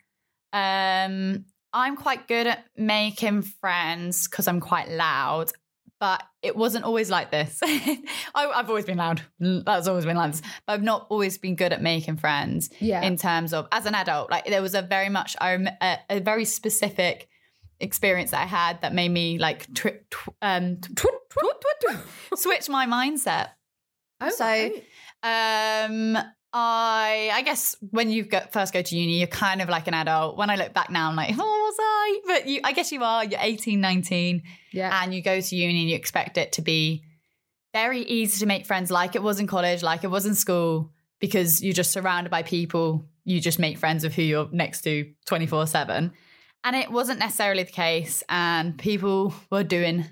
[0.53, 5.53] um, I'm quite good at making friends because I'm quite loud,
[6.01, 7.59] but it wasn't always like this.
[7.63, 7.99] I,
[8.35, 9.21] I've always been loud.
[9.39, 10.43] That's always been like this.
[10.67, 13.03] But I've not always been good at making friends Yeah.
[13.03, 14.31] in terms of as an adult.
[14.31, 17.29] Like there was a very much a, a very specific
[17.79, 21.07] experience that I had that made me like tw- tw- um, tw-
[22.35, 23.49] switch my mindset.
[24.21, 24.85] Oh, so- right.
[25.23, 26.17] Um,
[26.53, 29.95] I I guess when you go, first go to uni, you're kind of like an
[29.95, 30.37] adult.
[30.37, 32.21] When I look back now, I'm like, oh, was I?
[32.27, 33.25] But you, I guess you are.
[33.25, 35.03] You're 18, 19, yeah.
[35.03, 37.05] and you go to uni and you expect it to be
[37.73, 40.91] very easy to make friends, like it was in college, like it was in school,
[41.21, 43.07] because you're just surrounded by people.
[43.25, 46.13] You just make friends with who you're next to 24 seven,
[46.65, 48.25] and it wasn't necessarily the case.
[48.29, 50.05] And people were doing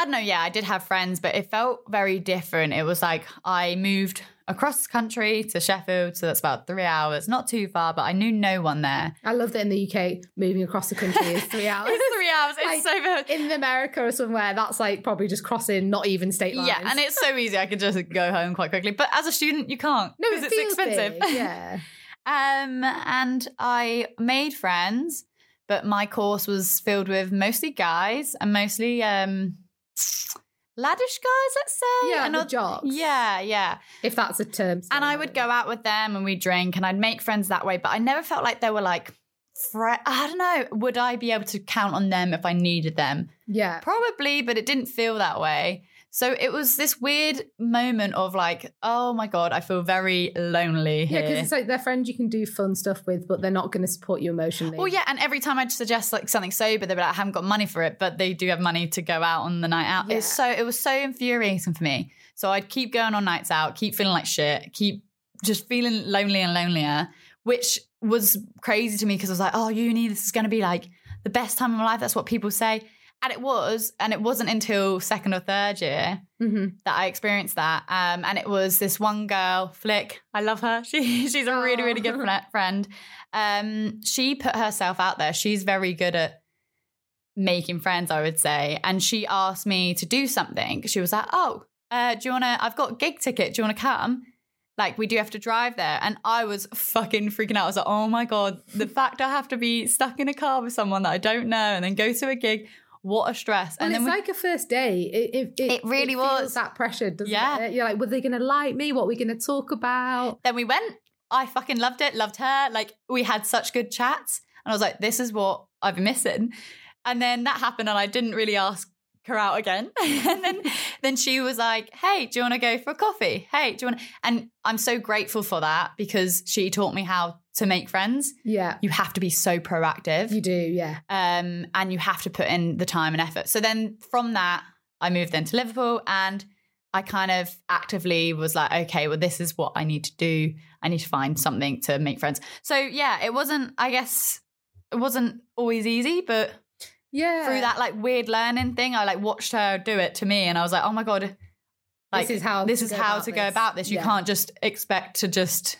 [0.00, 0.18] I don't know.
[0.18, 2.72] Yeah, I did have friends, but it felt very different.
[2.72, 7.28] It was like I moved across the country to Sheffield, so that's about three hours,
[7.28, 9.14] not too far, but I knew no one there.
[9.24, 11.90] I love that in the UK, moving across the country is three hours.
[11.92, 12.54] It's three hours.
[12.58, 13.30] It's Like, so bad.
[13.30, 16.68] in America or somewhere, that's like probably just crossing not even state lines.
[16.68, 17.56] Yeah, and it's so easy.
[17.58, 18.90] I could just go home quite quickly.
[18.90, 21.18] But as a student, you can't no, because it it's expensive.
[21.20, 21.78] big, Yeah,
[22.26, 25.24] Um, and I made friends,
[25.68, 29.54] but my course was filled with mostly guys and mostly um
[30.80, 32.10] laddish guys, let's say.
[32.10, 32.86] yeah, and the oth- jocks.
[32.86, 33.78] Yeah, yeah.
[34.02, 34.82] if that's a term.
[34.90, 37.66] And I would go out with them and we'd drink and I'd make friends that
[37.66, 37.76] way.
[37.76, 39.12] But I never felt like they were like,
[39.72, 42.96] fre- I don't know, would I be able to count on them if I needed
[42.96, 43.28] them?
[43.46, 45.84] Yeah, Probably, but it didn't feel that way.
[46.12, 51.04] So it was this weird moment of like, oh my God, I feel very lonely
[51.04, 53.70] yeah, because it's like they're friends you can do fun stuff with, but they're not
[53.70, 54.76] going to support you emotionally.
[54.76, 57.32] well, yeah, and every time I'd suggest like something sober, they'd be like, I haven't
[57.32, 59.86] got money for it, but they do have money to go out on the night
[59.86, 60.10] out.
[60.10, 62.12] It's so it was so infuriating for me.
[62.34, 65.04] So I'd keep going on nights out, keep feeling like shit, keep
[65.44, 67.08] just feeling lonely and lonelier,
[67.44, 70.50] which was crazy to me because I was like, oh, uni, this is going to
[70.50, 70.88] be like
[71.22, 72.00] the best time of my life.
[72.00, 72.82] That's what people say.
[73.22, 77.56] And it was, and it wasn't until second or third year hmm that I experienced
[77.56, 77.82] that.
[77.88, 80.22] Um, and it was this one girl, Flick.
[80.32, 80.82] I love her.
[80.90, 82.18] She she's a really really good
[82.50, 82.88] friend.
[83.32, 85.32] Um, she put herself out there.
[85.34, 86.40] She's very good at
[87.36, 88.78] making friends, I would say.
[88.82, 90.82] And she asked me to do something.
[90.86, 92.64] She was like, "Oh, uh, do you want to?
[92.64, 93.54] I've got a gig ticket.
[93.54, 94.22] Do you want to come?"
[94.78, 97.64] Like we do have to drive there, and I was fucking freaking out.
[97.64, 100.34] I was like, "Oh my god, the fact I have to be stuck in a
[100.34, 102.66] car with someone that I don't know, and then go to a gig,
[103.02, 105.02] what a stress!" And And it's we, like a first day.
[105.02, 106.54] It, it, it, It really feels was.
[106.54, 107.58] that pressure, doesn't Yeah.
[107.58, 107.72] it?
[107.72, 108.92] You're like, were they going to like me?
[108.92, 110.40] What are we going to talk about?
[110.44, 110.94] then we went.
[111.30, 112.68] I fucking loved it, loved her.
[112.70, 114.40] Like we had such good chats.
[114.64, 116.52] And I was like, this is what I've been missing.
[117.04, 118.88] And then that happened and I didn't really ask
[119.26, 119.90] her out again.
[120.02, 120.62] and then
[121.02, 123.46] then she was like, Hey, do you want to go for a coffee?
[123.52, 127.02] Hey, do you want to and I'm so grateful for that because she taught me
[127.04, 128.32] how to make friends.
[128.44, 130.30] Yeah, You have to be so proactive.
[130.32, 130.50] you do.
[130.52, 131.00] Yeah.
[131.10, 133.48] um, and you have to put in the time and effort.
[133.48, 134.62] So then from that,
[135.00, 136.44] I moved then to Liverpool and
[136.94, 140.54] I kind of actively was like, okay, well, this is what I need to do.
[140.82, 142.40] I need to find something to make friends.
[142.62, 144.40] So yeah, it wasn't, I guess,
[144.92, 146.50] it wasn't always easy, but
[147.12, 147.46] Yeah.
[147.46, 150.56] through that like weird learning thing, I like watched her do it to me and
[150.56, 151.36] I was like, oh my God,
[152.12, 153.90] like This is how this is how to go about this.
[153.90, 154.04] You Yeah.
[154.04, 155.78] can't just expect to just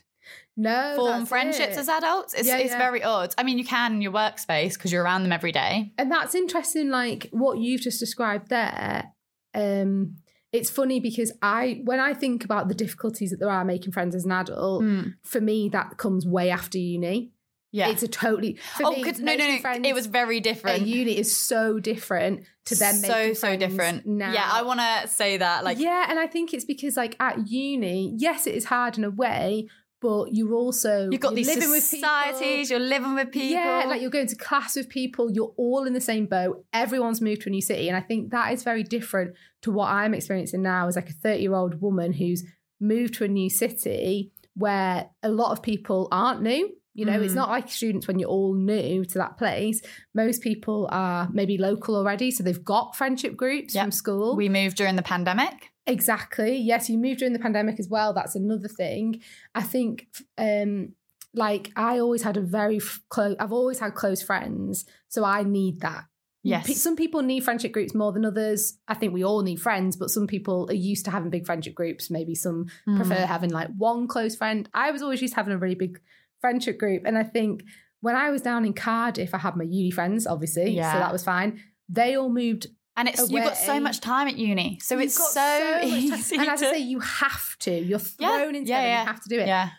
[0.57, 1.79] no form friendships it.
[1.81, 2.35] as adults.
[2.35, 2.79] It's, Yeah, it's yeah.
[2.79, 3.35] very odd.
[3.39, 5.93] I mean, you can in your workspace because you're around them every day.
[5.99, 9.13] and that's interesting like what you've just described there
[9.55, 10.17] um
[10.53, 14.15] it's funny because i when i think about the difficulties that there are making friends
[14.15, 14.85] as an adult
[15.25, 17.33] for me that comes way after uni
[17.73, 17.89] Yeah.
[17.91, 19.89] it's a totally oh, me, no, no, no.
[19.89, 20.87] It was very different.
[20.87, 24.07] uni is so different to them so so different.
[24.07, 25.63] now Yeah, I want to say that.
[25.63, 29.05] Like, yeah and i think it's because like at uni yes it is hard in
[29.05, 29.69] a way
[30.01, 32.71] but you're also you've got you're these living with societies.
[32.71, 33.51] You're living with people.
[33.51, 36.65] Yeah, like you're going to class with people, you're all in the same boat.
[36.73, 37.89] Everyone's moved to a new city.
[37.89, 41.15] And I think that is very different to what I'm experiencing now as like a
[41.15, 42.45] 30 year old woman who's
[42.81, 46.75] moved to a new city where a lot of people aren't new.
[46.95, 47.37] You know, it's Mm.
[47.37, 49.81] not like students when you're all new to that place.
[50.15, 52.31] Most people are maybe local already.
[52.31, 53.85] So they've got friendship groups Yep.
[53.85, 54.37] from school.
[54.37, 55.71] we moved during the pandemic.
[55.87, 56.57] Exactly.
[56.57, 58.13] Yes, you moved during the pandemic as well.
[58.13, 59.21] That's another thing.
[59.55, 60.95] I think, um,
[61.35, 63.37] like I always had a very close.
[63.39, 66.05] I've always had close friends, so I need that.
[66.43, 66.67] Yes.
[66.67, 68.79] Pe- Some people need friendship groups more than others.
[68.89, 71.75] I think we all need friends, but some people are used to having big friendship
[71.75, 72.11] groups.
[72.11, 72.97] Maybe some Mm.
[72.97, 74.69] prefer having like one close friend.
[74.73, 76.01] I was always used to having a really big
[76.41, 77.63] friendship group, and I think
[78.01, 80.93] when I was down in Cardiff, I had my uni friends, obviously, Yeah.
[80.93, 81.61] so that was fine.
[81.89, 85.33] They all moved And it's you've got so much time at uni, so You've it's
[85.33, 86.37] so, much easy.
[86.37, 87.71] And as I say, you have to.
[87.73, 88.89] You're Yeah, thrown into yeah, it.
[88.89, 89.01] yeah.
[89.03, 89.47] You have to do it.
[89.47, 89.71] yeah,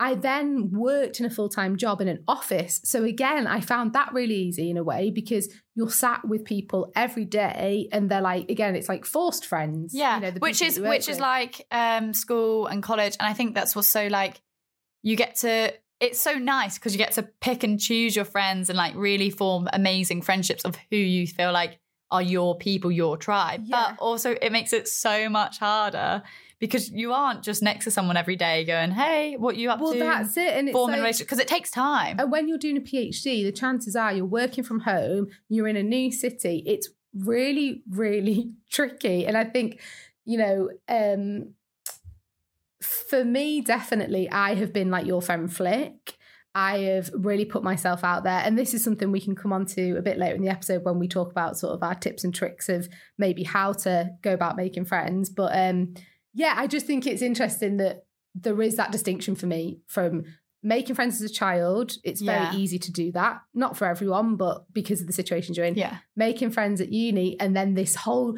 [0.00, 2.80] I then worked in a full time job in an office.
[2.84, 6.90] So again, I found that really easy in a way because you're sat with people
[6.96, 9.92] every day, and they're like, again, it's like forced friends.
[9.94, 10.16] yeah.
[10.16, 13.54] you know, the which is which is like um, school and college, and I think
[13.54, 14.40] that's what's so like
[15.02, 15.72] you get to.
[16.02, 19.30] It's so nice because you get to pick and choose your friends and like really
[19.30, 21.78] form amazing friendships of who you feel like
[22.10, 23.62] are your people, your tribe.
[23.64, 23.90] Yeah.
[23.90, 26.24] But also, it makes it so much harder
[26.58, 29.92] because you aren't just next to someone every day going, "Hey, what you up well,
[29.92, 30.54] to?" Well, that's it.
[30.54, 32.16] And it's Forming like, relationship because it takes time.
[32.18, 35.76] And when you're doing a PhD, the chances are you're working from home, you're in
[35.76, 36.64] a new city.
[36.66, 39.24] It's really, really tricky.
[39.24, 39.80] And I think,
[40.24, 41.54] you know, um,
[42.82, 46.16] for me, definitely, I have been like your friend Flick.
[46.54, 48.42] I have really put myself out there.
[48.44, 50.84] And this is something we can come on to a bit later in the episode
[50.84, 54.34] when we talk about sort of our tips and tricks of maybe how to go
[54.34, 55.30] about making friends.
[55.30, 55.94] But um,
[56.34, 60.24] yeah, I just think it's interesting that there is that distinction for me from
[60.62, 61.92] making friends as a child.
[62.04, 62.54] It's very Yeah.
[62.54, 63.40] easy to do that.
[63.54, 65.74] Not for everyone, but because of the situations you're in.
[65.74, 68.36] yeah, Making friends at uni and then this whole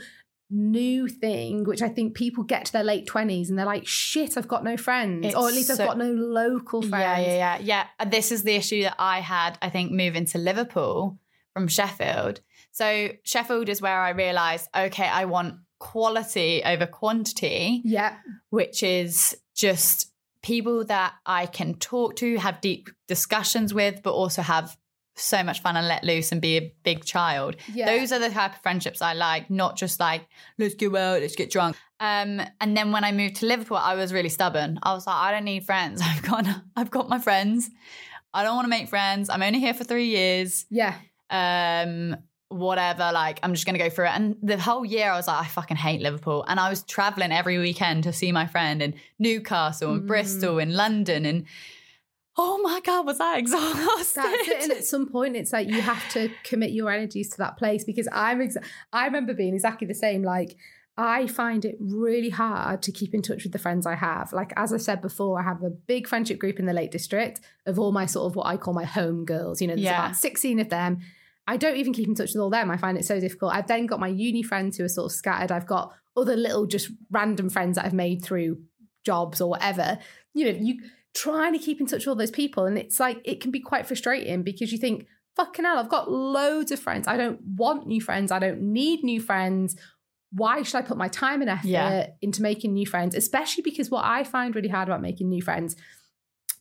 [0.54, 4.38] new thing, which I think people get to their late 20s and they're like, shit,
[4.38, 5.26] I've got no friends.
[5.26, 7.26] It's or at least so- I've got no local friends.
[7.26, 8.06] yeah, yeah, yeah, yeah.
[8.10, 9.58] This is the issue that I had.
[9.60, 11.18] I think moving to Liverpool
[11.52, 12.40] from Sheffield.
[12.72, 17.82] So Sheffield is where I realised, okay, I want quality over quantity.
[17.84, 18.16] Yeah.
[18.50, 20.10] which is just
[20.42, 24.76] people that I can talk to, have deep discussions with, but also have
[25.16, 27.56] so much fun and let loose and be a big child.
[27.72, 27.86] Yeah.
[27.86, 30.26] Those are the type of friendships I like, not just like,
[30.58, 31.76] let's go out, let's get drunk.
[32.00, 34.78] Um, and then when I moved to Liverpool, I was really stubborn.
[34.82, 36.00] I was like, I don't need friends.
[36.04, 36.46] I've got
[36.76, 37.70] I've got my friends.
[38.32, 39.30] I don't want to make friends.
[39.30, 40.94] I'm only here for three years Yeah.
[41.30, 42.16] um
[42.48, 45.44] whatever like i'm just gonna go through it and the whole year i was like
[45.44, 48.94] i fucking hate liverpool and i was traveling every weekend to see my friend in
[49.18, 50.06] newcastle and Mm.
[50.06, 51.46] bristol and london and
[52.36, 54.22] oh my god, was that exhausted?
[54.22, 54.62] That's it.
[54.64, 57.84] And at some point, it's like you have to commit your energies to that place
[57.84, 58.40] because I'm.
[58.40, 60.22] Exa- I remember being exactly the same.
[60.22, 60.56] Like
[60.96, 64.32] I find it really hard to keep in touch with the friends I have.
[64.32, 67.40] Like as I said before, I have a big friendship group in the Lake District
[67.66, 69.60] of all my sort of what I call my home girls.
[69.60, 70.04] You know, there's Yeah.
[70.06, 71.00] about sixteen of them.
[71.46, 72.70] I don't even keep in touch with all them.
[72.70, 73.52] I find it so difficult.
[73.52, 75.52] I've then got my uni friends who are sort of scattered.
[75.52, 78.62] I've got other little just random friends that I've made through
[79.04, 79.98] jobs or whatever.
[80.32, 80.80] You know, you
[81.14, 82.66] trying to keep in touch with all those people.
[82.66, 86.10] And it's like it can be quite frustrating because you think, fucking hell, I've got
[86.10, 87.06] loads of friends.
[87.08, 88.30] I don't want new friends.
[88.32, 89.76] I don't need new friends.
[90.32, 92.06] Why should I put my time and effort Yeah.
[92.20, 93.14] into making new friends?
[93.14, 95.76] Especially because what I find really hard about making new friends,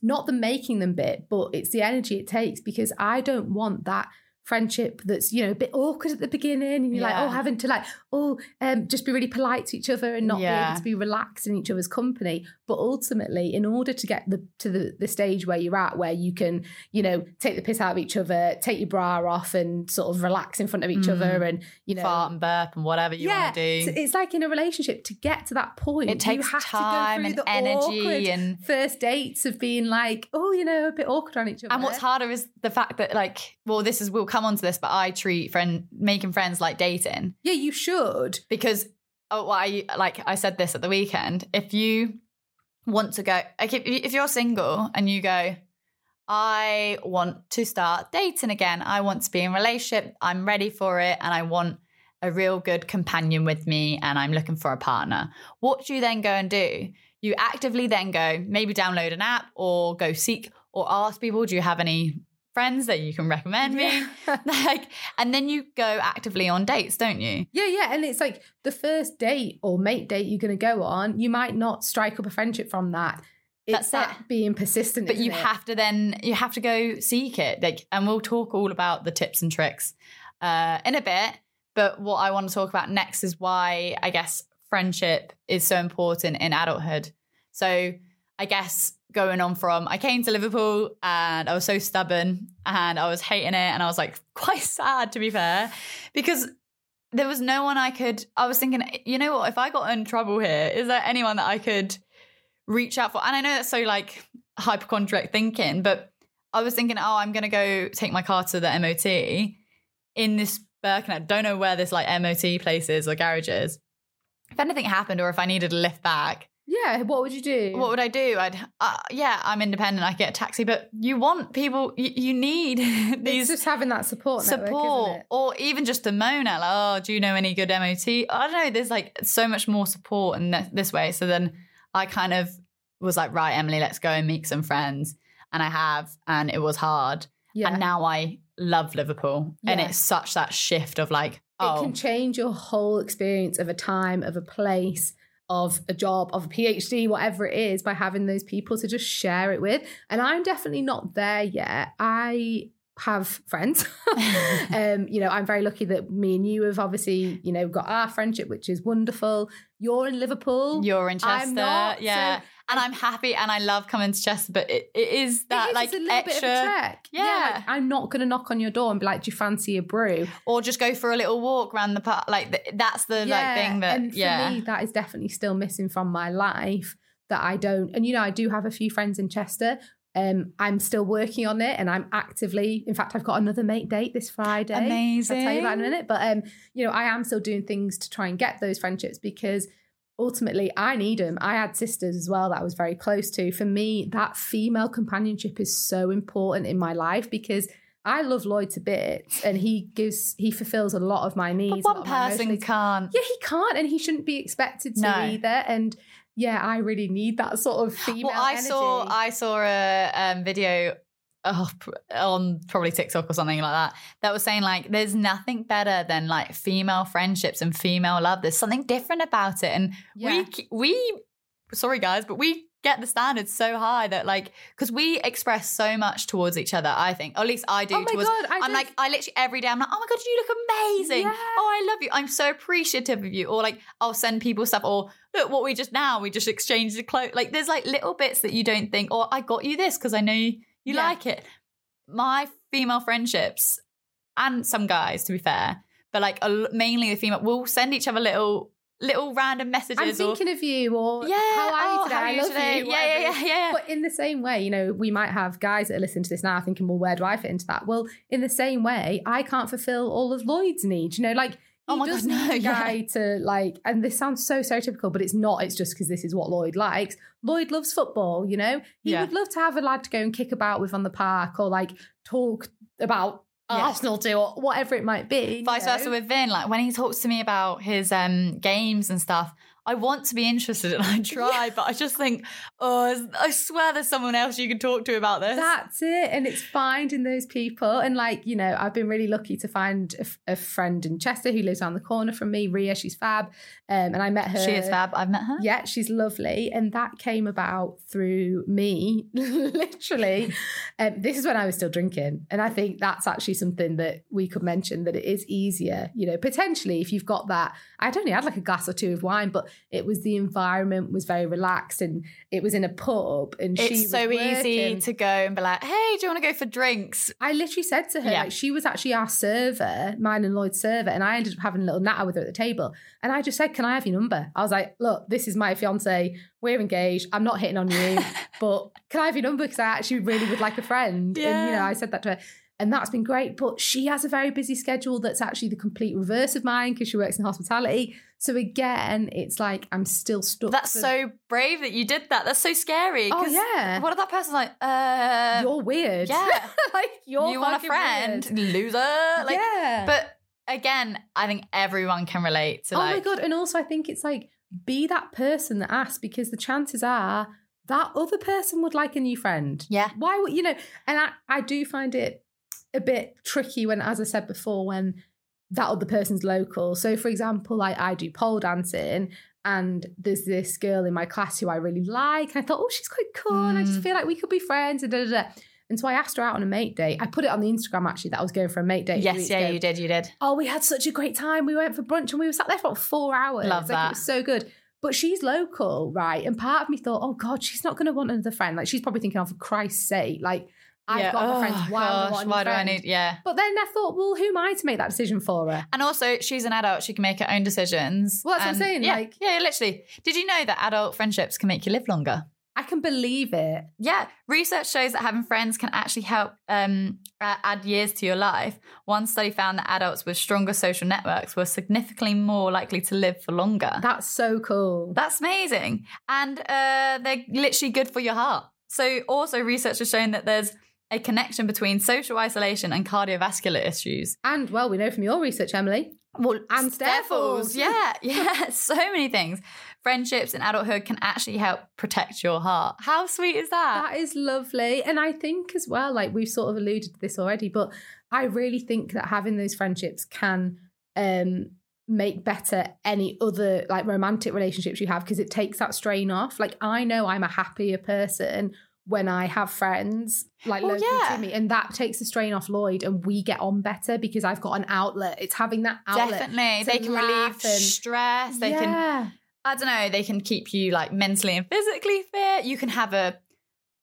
[0.02, 3.84] not the making them bit, but it's the energy it takes because I don't want
[3.86, 4.08] that
[4.44, 7.56] friendship that's you know a bit awkward at the beginning and you're like oh having
[7.56, 10.76] to like oh um just be really polite to each other and not be able
[10.76, 14.68] to be relaxed in each other's company but ultimately in order to get the to
[14.70, 17.92] the, the stage where you're at where you can you know take the piss out
[17.92, 21.04] of each other take your bra off and sort of relax in front of each
[21.06, 21.12] Mm.
[21.12, 23.84] other and you know Fart and burp and whatever you yeah want to do.
[23.86, 26.64] so it's like in a relationship to get to that point it takes you have
[26.64, 30.64] time to and go through the energy and first dates of being like oh you
[30.64, 33.56] know a bit awkward on each other And what's harder is the fact that, like,
[33.66, 36.76] well, this is we'll come on to this, but I treat friend making friends like
[36.76, 38.86] dating yeah you should because,
[39.30, 41.46] oh, well, I like I said this at the weekend.
[41.52, 42.14] If you
[42.84, 45.54] want to go, like, if, if you're single and you go,
[46.26, 48.82] I want to start dating again.
[48.82, 50.16] I want to be in a relationship.
[50.20, 51.78] I'm ready for it, and I want
[52.20, 55.30] a real good companion with me, and I'm looking for a partner.
[55.60, 56.88] What do you then go and do?
[57.20, 61.54] You actively then go maybe download an app or go seek or ask people, do
[61.54, 62.16] you have any
[62.54, 64.04] friends that you can recommend me?
[64.46, 64.88] like,
[65.18, 67.46] and then you go actively on dates, don't you?
[67.52, 67.92] Yeah, yeah.
[67.92, 71.28] And it's like the first date or mate date you're going to go on, you
[71.28, 73.22] might not strike up a friendship from that.
[73.66, 75.06] It's That's that being persistent.
[75.06, 75.36] But you it?
[75.36, 77.62] have to then you have to go seek it.
[77.62, 79.94] Like, and we'll talk all about the tips and tricks
[80.40, 81.38] uh, in a bit.
[81.74, 85.76] But what I want to talk about next is why I guess friendship is so
[85.76, 87.10] important in adulthood.
[87.52, 87.94] So
[88.38, 92.98] I guess going on from I came to Liverpool and I was so stubborn and
[92.98, 95.72] I was hating it and I was like quite sad to be fair
[96.12, 96.48] because
[97.12, 99.48] there was no one I could I was thinking you know what?
[99.48, 101.96] If I got in trouble here is there anyone that I could
[102.66, 103.24] reach out for?
[103.24, 104.26] And I know that's so like
[104.58, 106.10] hypochondriac thinking but
[106.52, 109.54] I was thinking oh I'm going to go take my car to the MOT
[110.16, 111.26] in this Birkenhead.
[111.26, 113.78] Don't know where this like MOT place is or garage is
[114.50, 117.72] if anything happened or if I needed a lift back Yeah, what would you do?
[117.76, 118.36] what would I do?
[118.38, 120.04] I'd, uh, yeah, I'm independent.
[120.04, 123.90] I get a taxi, but you want people, you, you need it's these just having
[123.90, 125.26] that support network, support, it?
[125.30, 128.08] or even just a moan at, like, oh, do you know any good MOT?
[128.08, 128.70] I don't know.
[128.70, 131.12] There's like so much more support in th- this way.
[131.12, 131.52] So then
[131.92, 132.48] I kind of
[132.98, 135.16] was like, right, Emily, let's go and meet some friends.
[135.52, 137.26] And I have, and it was hard.
[137.54, 137.68] Yeah.
[137.68, 139.54] And now I love Liverpool.
[139.66, 143.68] And it's such that shift of like, it oh, can change your whole experience of
[143.68, 145.14] a time, of a place,
[145.48, 149.06] of a job, of a PhD, whatever it is, by having those people to just
[149.06, 149.82] share it with.
[150.08, 151.88] And I'm definitely not there yet.
[151.98, 153.86] I have friends.
[154.74, 157.88] um, you know, I'm very lucky that me and you have obviously, you know, got
[157.88, 159.50] our friendship, which is wonderful.
[159.78, 160.84] You're in Liverpool.
[160.84, 161.52] you're in Chester.
[161.52, 162.38] not, yeah.
[162.38, 165.66] so- and I'm happy and I love coming to Chester, but it, it is that
[165.66, 166.40] it is, like a little extra.
[166.40, 167.08] bit of a trek.
[167.12, 167.52] Yeah.
[167.56, 169.76] like, I'm not going to knock on your door and be like, "Do you fancy
[169.76, 172.24] a brew?" or just go for a little walk around the park.
[172.26, 174.50] Like th- that's the like thing that and for yeah.
[174.50, 176.96] me, that is definitely still missing from my life.
[177.28, 179.78] That I don't, and you know, I do have a few friends in Chester.
[180.14, 182.84] Um, I'm still working on it, and I'm actively.
[182.86, 184.74] In fact, I've got another mate date this Friday.
[184.74, 185.38] Amazing.
[185.38, 186.06] I'll tell you about in a minute.
[186.06, 189.18] But um, you know, I am still doing things to try and get those friendships
[189.18, 189.66] because
[190.18, 191.38] ultimately I need them.
[191.40, 193.50] I had sisters as well that I was very close to.
[193.50, 197.66] For me, that female companionship is so important in my life because
[198.04, 201.84] I love Lloyd to bits and he gives he fulfills a lot of my needs.
[201.84, 203.10] lot one person can't.
[203.14, 205.08] yeah, he can't, and he shouldn't be expected to No.
[205.08, 205.48] either.
[205.48, 205.96] And
[206.36, 208.28] yeah, I really need that sort of female.
[208.32, 208.68] Well, I energy.
[208.68, 210.96] saw I saw a um, video
[211.44, 211.70] oh,
[212.14, 216.26] on probably TikTok or something like that that was saying like there's nothing better than
[216.28, 218.42] like female friendships and female love.
[218.42, 220.44] There's something different about it, and Yeah.
[220.50, 221.20] we we
[221.72, 225.96] sorry guys, but we get the standards so high that like because we express so
[225.96, 226.94] much towards each other.
[226.96, 227.96] I think, or at least I do.
[227.96, 229.98] Oh my towards, God, I I'm don't- like I literally every day I'm like, oh
[229.98, 231.22] my god, you look amazing.
[231.22, 231.34] Yeah.
[231.34, 232.08] Oh, I love you.
[232.12, 233.46] I'm so appreciative of you.
[233.48, 234.84] Or like I'll send people stuff.
[234.84, 237.34] Or look what we just now we just exchanged a cloak.
[237.34, 239.12] Like there's like little bits that you don't think.
[239.12, 241.02] Or I got you this because I know you, you Yeah.
[241.08, 241.42] like it.
[242.06, 243.80] My female friendships
[244.36, 245.82] and some guys, to be fair,
[246.12, 246.38] but like
[246.72, 248.70] mainly the female, will send each other little
[249.00, 249.98] little random messages.
[250.00, 252.14] I'm or, thinking of you, or yeah, how are you oh, today?
[252.14, 252.78] how are I you love today?
[252.78, 252.86] you.
[252.90, 253.72] Yeah, yeah, yeah, yeah.
[253.72, 256.30] But in the same way, you know, we might have guys that are listening to
[256.30, 257.86] this now thinking, well, where do I fit into that?
[257.86, 261.18] Well, in the same way, I can't fulfill all of Lloyd's needs.
[261.18, 261.60] You know, like oh he
[261.94, 262.82] Oh my does God, need no, a yeah.
[262.84, 265.62] guy to like, and this sounds so stereotypical, but it's not.
[265.62, 267.16] It's just because this is what Lloyd likes.
[267.42, 268.46] Lloyd loves football.
[268.48, 269.20] You know, he Yeah.
[269.22, 271.58] would love to have a lad to go and kick about with on the park
[271.60, 271.90] or like
[272.24, 272.68] talk
[273.00, 273.76] about Yeah.
[273.86, 275.58] Arsenal to or whatever it might be.
[275.58, 275.96] you Vice know?
[275.96, 276.50] versa with Vin.
[276.50, 279.54] Like when he talks to me about his um games and stuff,
[279.86, 282.44] I want to be interested and I try, but I just think,
[282.80, 285.56] oh, I swear there's someone else you can talk to about this.
[285.56, 286.30] That's it.
[286.32, 287.98] And it's finding those people.
[287.98, 291.18] And like, you know, I've been really lucky to find a, f- a friend in
[291.18, 292.94] Chester who lives around the corner from me, Ria.
[292.94, 293.46] She's fab.
[293.88, 294.58] Um, and I met her.
[294.64, 295.10] she is fab.
[295.14, 295.58] I've met her.
[295.60, 296.70] Yeah, she's lovely.
[296.72, 300.52] And that came about through me, literally.
[300.96, 302.46] Um, this is when I was still drinking.
[302.50, 306.24] And I think that's actually something that we could mention that it is easier, you
[306.26, 307.74] know, potentially if you've got that.
[307.98, 311.12] I'd only had like a glass or two of wine, but it was the environment
[311.12, 314.98] was very relaxed and it was in a pub and she It's was so easy
[315.00, 317.30] to go and be like, hey, do you want to go for drinks?
[317.40, 318.42] I literally said to her, Yeah.
[318.44, 321.82] like, she was actually our server, mine and Lloyd's server, and I ended up having
[321.82, 322.94] a little natter with her at the table.
[323.22, 324.50] And I just said, Can I have your number?
[324.56, 326.34] I was like, Look, this is my fiance.
[326.60, 327.28] We're engaged.
[327.32, 328.18] I'm not hitting on you,
[328.60, 329.64] but can I have your number?
[329.64, 331.36] Because I actually really would like a friend.
[331.36, 332.38] And, you know, I said that to her.
[332.84, 333.56] And that's been great.
[333.56, 337.08] But she has a very busy schedule that's actually the complete reverse of mine because
[337.08, 338.14] she works in hospitality.
[338.38, 340.70] So again, it's like I'm still stuck.
[340.70, 342.44] That's for- so brave that you did that.
[342.44, 343.30] That's so scary.
[343.32, 344.00] Oh, yeah.
[344.00, 346.28] What if that person's like, uh, You're weird.
[346.28, 346.68] yeah.
[346.94, 348.72] like, you're you want a friend, weird.
[348.74, 348.98] loser?
[349.46, 350.04] Like, yeah.
[350.06, 353.38] But again, I think everyone can relate to oh my god!
[353.38, 354.50] And also, I think it's like
[354.84, 357.48] be that person that asks because the chances are
[357.86, 359.86] that other person would like a new friend.
[359.88, 360.74] yeah, Why would you know?
[361.06, 362.43] And I, I do find it
[362.94, 365.14] a bit tricky when, as I said before, when
[365.70, 366.94] that other person's local.
[366.94, 369.30] So, for example, like I do pole dancing.
[369.66, 372.54] And there's this girl in my class who I really like.
[372.54, 373.66] And I thought, oh, she's quite cool.
[373.68, 374.02] And I just Mm.
[374.02, 375.02] feel like we could be friends.
[375.02, 375.44] And, da, da, da.
[375.88, 377.16] and so I asked her out on a mate date.
[377.22, 379.22] I put it on the Instagram actually that I was going for a mate date.
[379.22, 379.72] yes, yeah, ago.
[379.72, 380.30] you did, you did.
[380.42, 381.64] Oh, we had such a great time.
[381.64, 383.64] We went for brunch and we were sat there for about four hours.
[383.66, 384.06] Love like, that.
[384.06, 384.70] It was so good.
[385.00, 386.44] But she's local, right?
[386.44, 388.76] And part of me thought, oh God, she's not going to want another friend.
[388.76, 390.68] Like she's probably thinking, oh, for Christ's sake, like
[391.06, 391.32] I've yeah.
[391.32, 391.90] got my oh, friends.
[391.90, 393.04] Why, I gosh, new why do I need?
[393.04, 393.36] Yeah.
[393.44, 395.86] But then I thought, well, who am I to make that decision for her?
[395.92, 398.42] And also, she's an adult; she can make her own decisions.
[398.44, 400.04] Well, that's what I'm saying, Yeah, like- yeah, literally.
[400.22, 402.44] Did you know that adult friendships can make you live longer?
[402.76, 403.84] I can believe it.
[403.98, 408.80] Yeah, research shows that having friends can actually help um, add years to your life.
[409.04, 413.40] One study found that adults with stronger social networks were significantly more likely to live
[413.42, 413.92] for longer.
[414.02, 415.12] That's so cool.
[415.14, 416.06] That's amazing.
[416.28, 418.64] And uh, they're literally good for your heart.
[418.88, 420.72] So, also, research has shown that there's
[421.10, 424.36] a connection between social isolation and cardiovascular issues.
[424.44, 426.12] and well, we know from your research, Emily.
[426.38, 427.76] Well, And Steffels.
[427.76, 429.60] Yeah, yeah, so many things.
[430.02, 432.96] Friendships in adulthood can actually help protect your heart.
[433.00, 434.10] How sweet is that?
[434.10, 435.02] That is lovely.
[435.02, 437.92] And I think as well, like we've sort of alluded to this already, but
[438.32, 440.78] I really think that having those friendships can
[441.16, 441.70] um
[442.06, 446.58] make better any other like romantic relationships you have because it takes that strain off.
[446.60, 448.72] Like I know I'm a happier person
[449.06, 451.34] when I have friends like Well, local yeah.
[451.36, 454.44] to me, and that takes the strain off Lloyd, and we get on better because
[454.44, 455.38] I've got an outlet.
[455.40, 456.50] It's having that outlet.
[456.50, 456.84] Definitely.
[456.84, 458.58] They can relieve and- stress.
[458.58, 459.32] They can.
[459.66, 462.64] I don't know, they can keep you like mentally and physically fit.
[462.66, 463.38] You can have a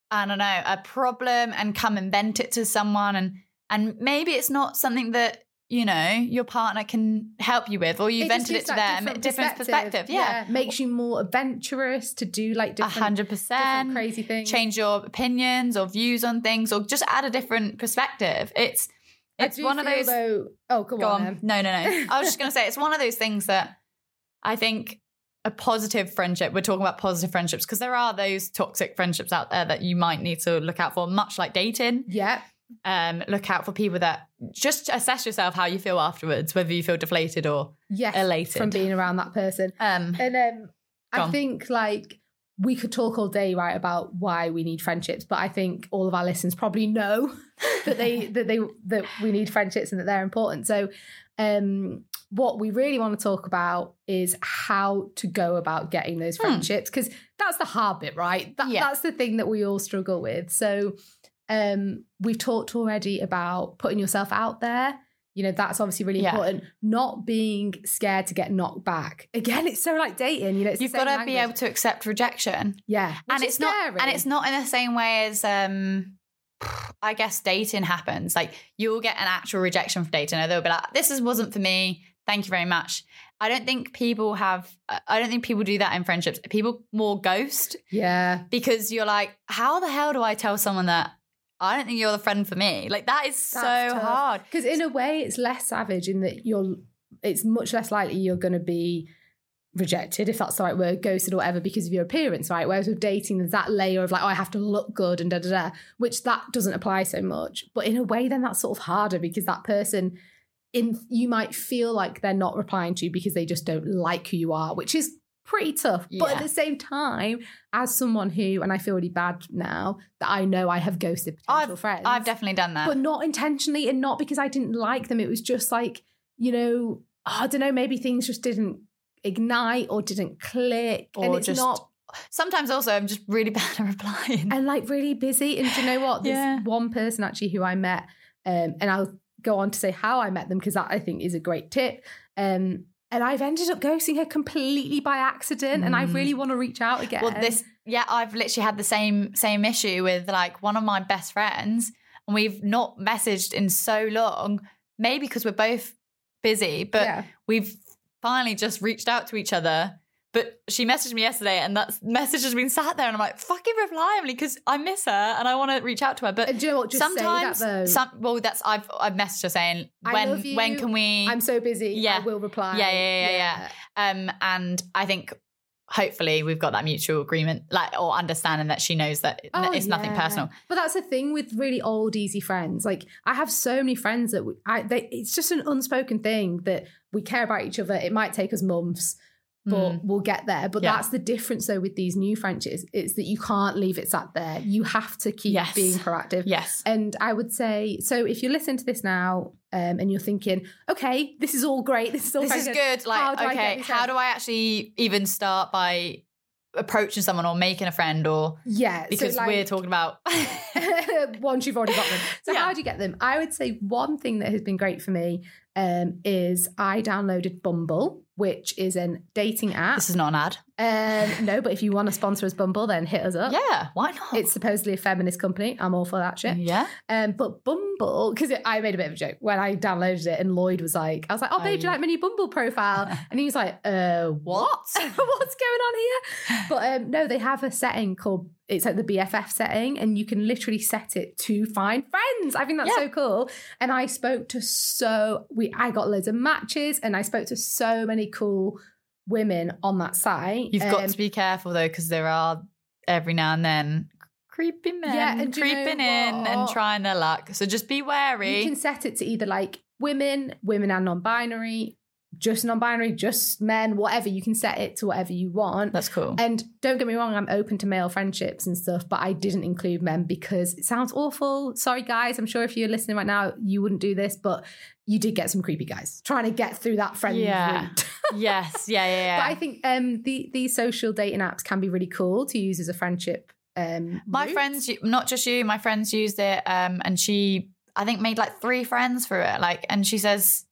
[0.09, 3.35] I don't know, a problem and come and vent it to someone and
[3.69, 8.09] and maybe it's not something that you know your partner can help you with or
[8.09, 12.25] you It vented it to them that different, perspective, yeah makes you more adventurous to
[12.25, 14.51] do like a different, hundred different percent crazy things.
[14.51, 18.89] change your opinions or views on things or just add a different perspective it's
[19.39, 21.21] it's one of those Though, oh, go, Go on.
[21.25, 21.39] on.
[21.41, 22.05] No, no, no.
[22.11, 23.77] I was just going to say it's one of those things that
[24.43, 24.99] I think
[25.43, 29.49] a positive friendship, we're talking about positive friendships because there are those toxic friendships out
[29.49, 32.03] there that you might need to look out for, much like dating.
[32.07, 32.41] Yeah,
[32.85, 36.83] Um, look out for people that just assess yourself how you feel afterwards, whether you
[36.83, 38.53] feel deflated or yes, Elated.
[38.53, 39.71] from being around that person.
[39.79, 40.69] um And um,
[41.13, 41.31] I on.
[41.31, 42.19] think like
[42.59, 46.07] we could talk all day, right, about why we need friendships, but I think all
[46.07, 47.33] of our listeners probably know
[47.85, 50.67] that they that they that we need friendships and that they're important.
[50.67, 50.89] So,
[51.37, 56.37] um, what we really want to talk about is how to go about getting those
[56.37, 56.43] Hmm.
[56.43, 58.55] friendships because that's the hard bit, right?
[58.57, 58.81] That, Yeah.
[58.85, 60.49] That's the thing that we all struggle with.
[60.51, 60.93] So,
[61.51, 64.97] um, we've talked already about putting yourself out there.
[65.33, 66.31] You know, that's obviously really Yeah.
[66.31, 66.63] important.
[66.81, 69.29] Not being scared to get knocked back.
[69.33, 70.57] Again, it's so like dating.
[70.57, 72.75] You know, it's you've got to be able to accept rejection.
[72.87, 76.13] yeah, and it's is not and it's not in the same way as um
[77.01, 78.35] I guess dating happens.
[78.35, 80.39] Like you'll get an actual rejection from dating.
[80.39, 82.03] Or they'll be like, "This is wasn't for me.
[82.27, 83.03] Thank you very much."
[83.39, 84.69] I don't think people have.
[85.07, 86.39] I don't think people do that in friendships.
[86.49, 88.43] People more ghost Yeah.
[88.51, 91.09] because you're like, how the hell do I tell someone that
[91.61, 92.89] I don't think you're the friend for me?
[92.89, 94.41] Like that is so hard.
[94.43, 96.75] Because in a way, it's less savage in that you're.
[97.21, 99.07] It's much less likely you're going to be
[99.75, 102.67] rejected, if that's the right word, ghosted or whatever, because of your appearance, right?
[102.67, 105.29] Whereas with dating, there's that layer of like, oh, I have to look good and
[105.29, 107.65] da da da, which that doesn't apply so much.
[107.75, 110.17] But in a way, then that's sort of harder because that person.
[110.73, 114.29] In, you might feel like they're not replying to you because they just don't like
[114.29, 116.07] who you are, which is pretty tough.
[116.19, 117.39] But at the same time,
[117.73, 121.37] as someone who, and I feel really bad now that I know I have ghosted
[121.45, 122.03] potential friends.
[122.05, 122.87] I've definitely done that.
[122.87, 125.19] but not intentionally and not because I didn't like them.
[125.19, 126.03] It was just like,
[126.37, 128.81] you know, I don't know, maybe things just didn't
[129.23, 131.09] ignite or didn't click.
[131.17, 131.87] and it's just not
[132.29, 134.51] Sometimes also I'm just really bad at replying.
[134.51, 135.59] and like really busy.
[135.59, 136.23] And do you know what?
[136.23, 136.59] There's Yeah.
[136.63, 138.03] one person actually who I met,
[138.45, 141.21] um, and I'll go on to say how I met them because that I think
[141.23, 142.03] is a great tip.
[142.35, 146.13] Um, and I've ended up ghosting her completely by accident, and I Mm.
[146.13, 147.21] really want to reach out again.
[147.23, 150.99] Well, this yeah, I've literally had the same same issue with like one of my
[150.99, 151.91] best friends,
[152.27, 154.61] and we've not messaged in so long.
[154.97, 155.93] Maybe because we're both
[156.43, 157.23] busy, but Yeah.
[157.47, 157.75] we've
[158.21, 159.99] finally just reached out to each other.
[160.33, 163.37] But she messaged me yesterday, and that message has been sat there, and I'm like,
[163.37, 166.31] "Fucking reply, Emily," because I miss her and I want to reach out to her.
[166.31, 166.91] But And do you know what?
[166.91, 171.27] Just sometimes, that some well, that's I've I've messaged her saying when when can we?
[171.27, 171.89] I'm so busy.
[171.89, 172.17] Yeah.
[172.17, 172.77] I will reply.
[172.77, 174.09] Yeah, yeah, yeah, yeah.
[174.09, 175.33] Um, and I think
[175.91, 179.87] hopefully we've got that mutual agreement, like or understanding that she knows that Oh, it's
[179.87, 180.49] nothing personal.
[180.69, 182.85] But that's the thing with really old, easy friends.
[182.85, 186.61] Like I have so many friends that we, I, they, it's just an unspoken thing
[186.63, 187.95] that we care about each other.
[187.95, 189.17] It might take us months,
[189.65, 189.99] but Mm.
[190.03, 190.67] we'll get there.
[190.69, 190.93] But Yeah.
[190.95, 192.83] that's the difference though with these new friendships.
[192.93, 194.59] It's that you can't leave it sat there.
[194.63, 195.73] You have to keep Yes.
[195.75, 196.43] being proactive.
[196.45, 196.81] Yes.
[196.85, 200.65] And I would say, so if you're listening to this now um, and you're thinking,
[200.89, 202.11] okay, this is all great.
[202.11, 203.03] This is all This is good.
[203.03, 206.23] How Like, get okay, how do I actually even start by
[206.73, 209.03] approaching someone or making a friend or Yeah.
[209.03, 210.19] so, because like- we're talking about
[211.41, 212.19] once you've already got them.
[212.43, 212.59] So Yeah.
[212.63, 213.15] how do you get them?
[213.21, 215.43] I would say one thing that has been great for me
[215.75, 219.97] um, is I downloaded Bumble, which is an dating app.
[219.97, 220.57] this is not an ad.
[220.79, 223.53] Um, no, but if you want to sponsor us Bumble, then hit us up.
[223.53, 224.33] Yeah, why not?
[224.33, 225.77] It's supposedly a feminist company.
[225.79, 226.57] I'm all for that shit.
[226.57, 226.87] yeah.
[227.07, 230.39] Um, but Bumble, because I made a bit of a joke when I downloaded it,
[230.39, 232.47] and Lloyd was like, I was like, "Oh, babe, do you like my new Bumble
[232.47, 234.79] profile?" And he was like, "Uh, what?
[234.95, 239.03] What's going on here?" But um, no, they have a setting called it's like the
[239.03, 242.55] BFF setting, and you can literally set it to find friends.
[242.55, 243.03] I think that's Yeah.
[243.03, 243.49] so cool.
[243.79, 247.55] And I spoke to so we, I got loads of matches, and I spoke to
[247.57, 248.79] so many cool
[249.27, 250.73] women on that site.
[250.73, 252.63] You've got Um, to be careful though, because there are
[253.07, 254.09] every now and then
[254.49, 257.49] creepy men Yeah, and do you know creeping in and trying their luck.
[257.53, 258.59] So just be wary.
[258.59, 261.97] You can set it to either like women, women and non-binary,
[262.37, 264.29] just non-binary, just men, whatever.
[264.29, 265.93] You can set it to whatever you want.
[265.93, 266.35] That's cool.
[266.39, 269.63] And don't get me wrong, I'm open to male friendships and stuff, but I didn't
[269.63, 271.75] include men because it sounds awful.
[271.75, 272.39] Sorry, guys.
[272.39, 274.63] I'm sure if you're listening right now, you wouldn't do this, but
[275.05, 277.81] you did get some creepy guys trying to get through that friend Yeah.
[277.81, 278.07] route.
[278.35, 278.85] yes.
[278.87, 279.05] Yeah.
[279.05, 279.25] Yeah.
[279.25, 279.37] Yeah.
[279.45, 282.79] But I think um, the these social dating apps can be really cool to use
[282.79, 283.51] as a friendship.
[283.75, 284.53] Um, my route.
[284.53, 288.61] friends, not just you, my friends used it, um, and she, I think, made like
[288.61, 289.59] three friends through it.
[289.61, 290.65] Like, and she says,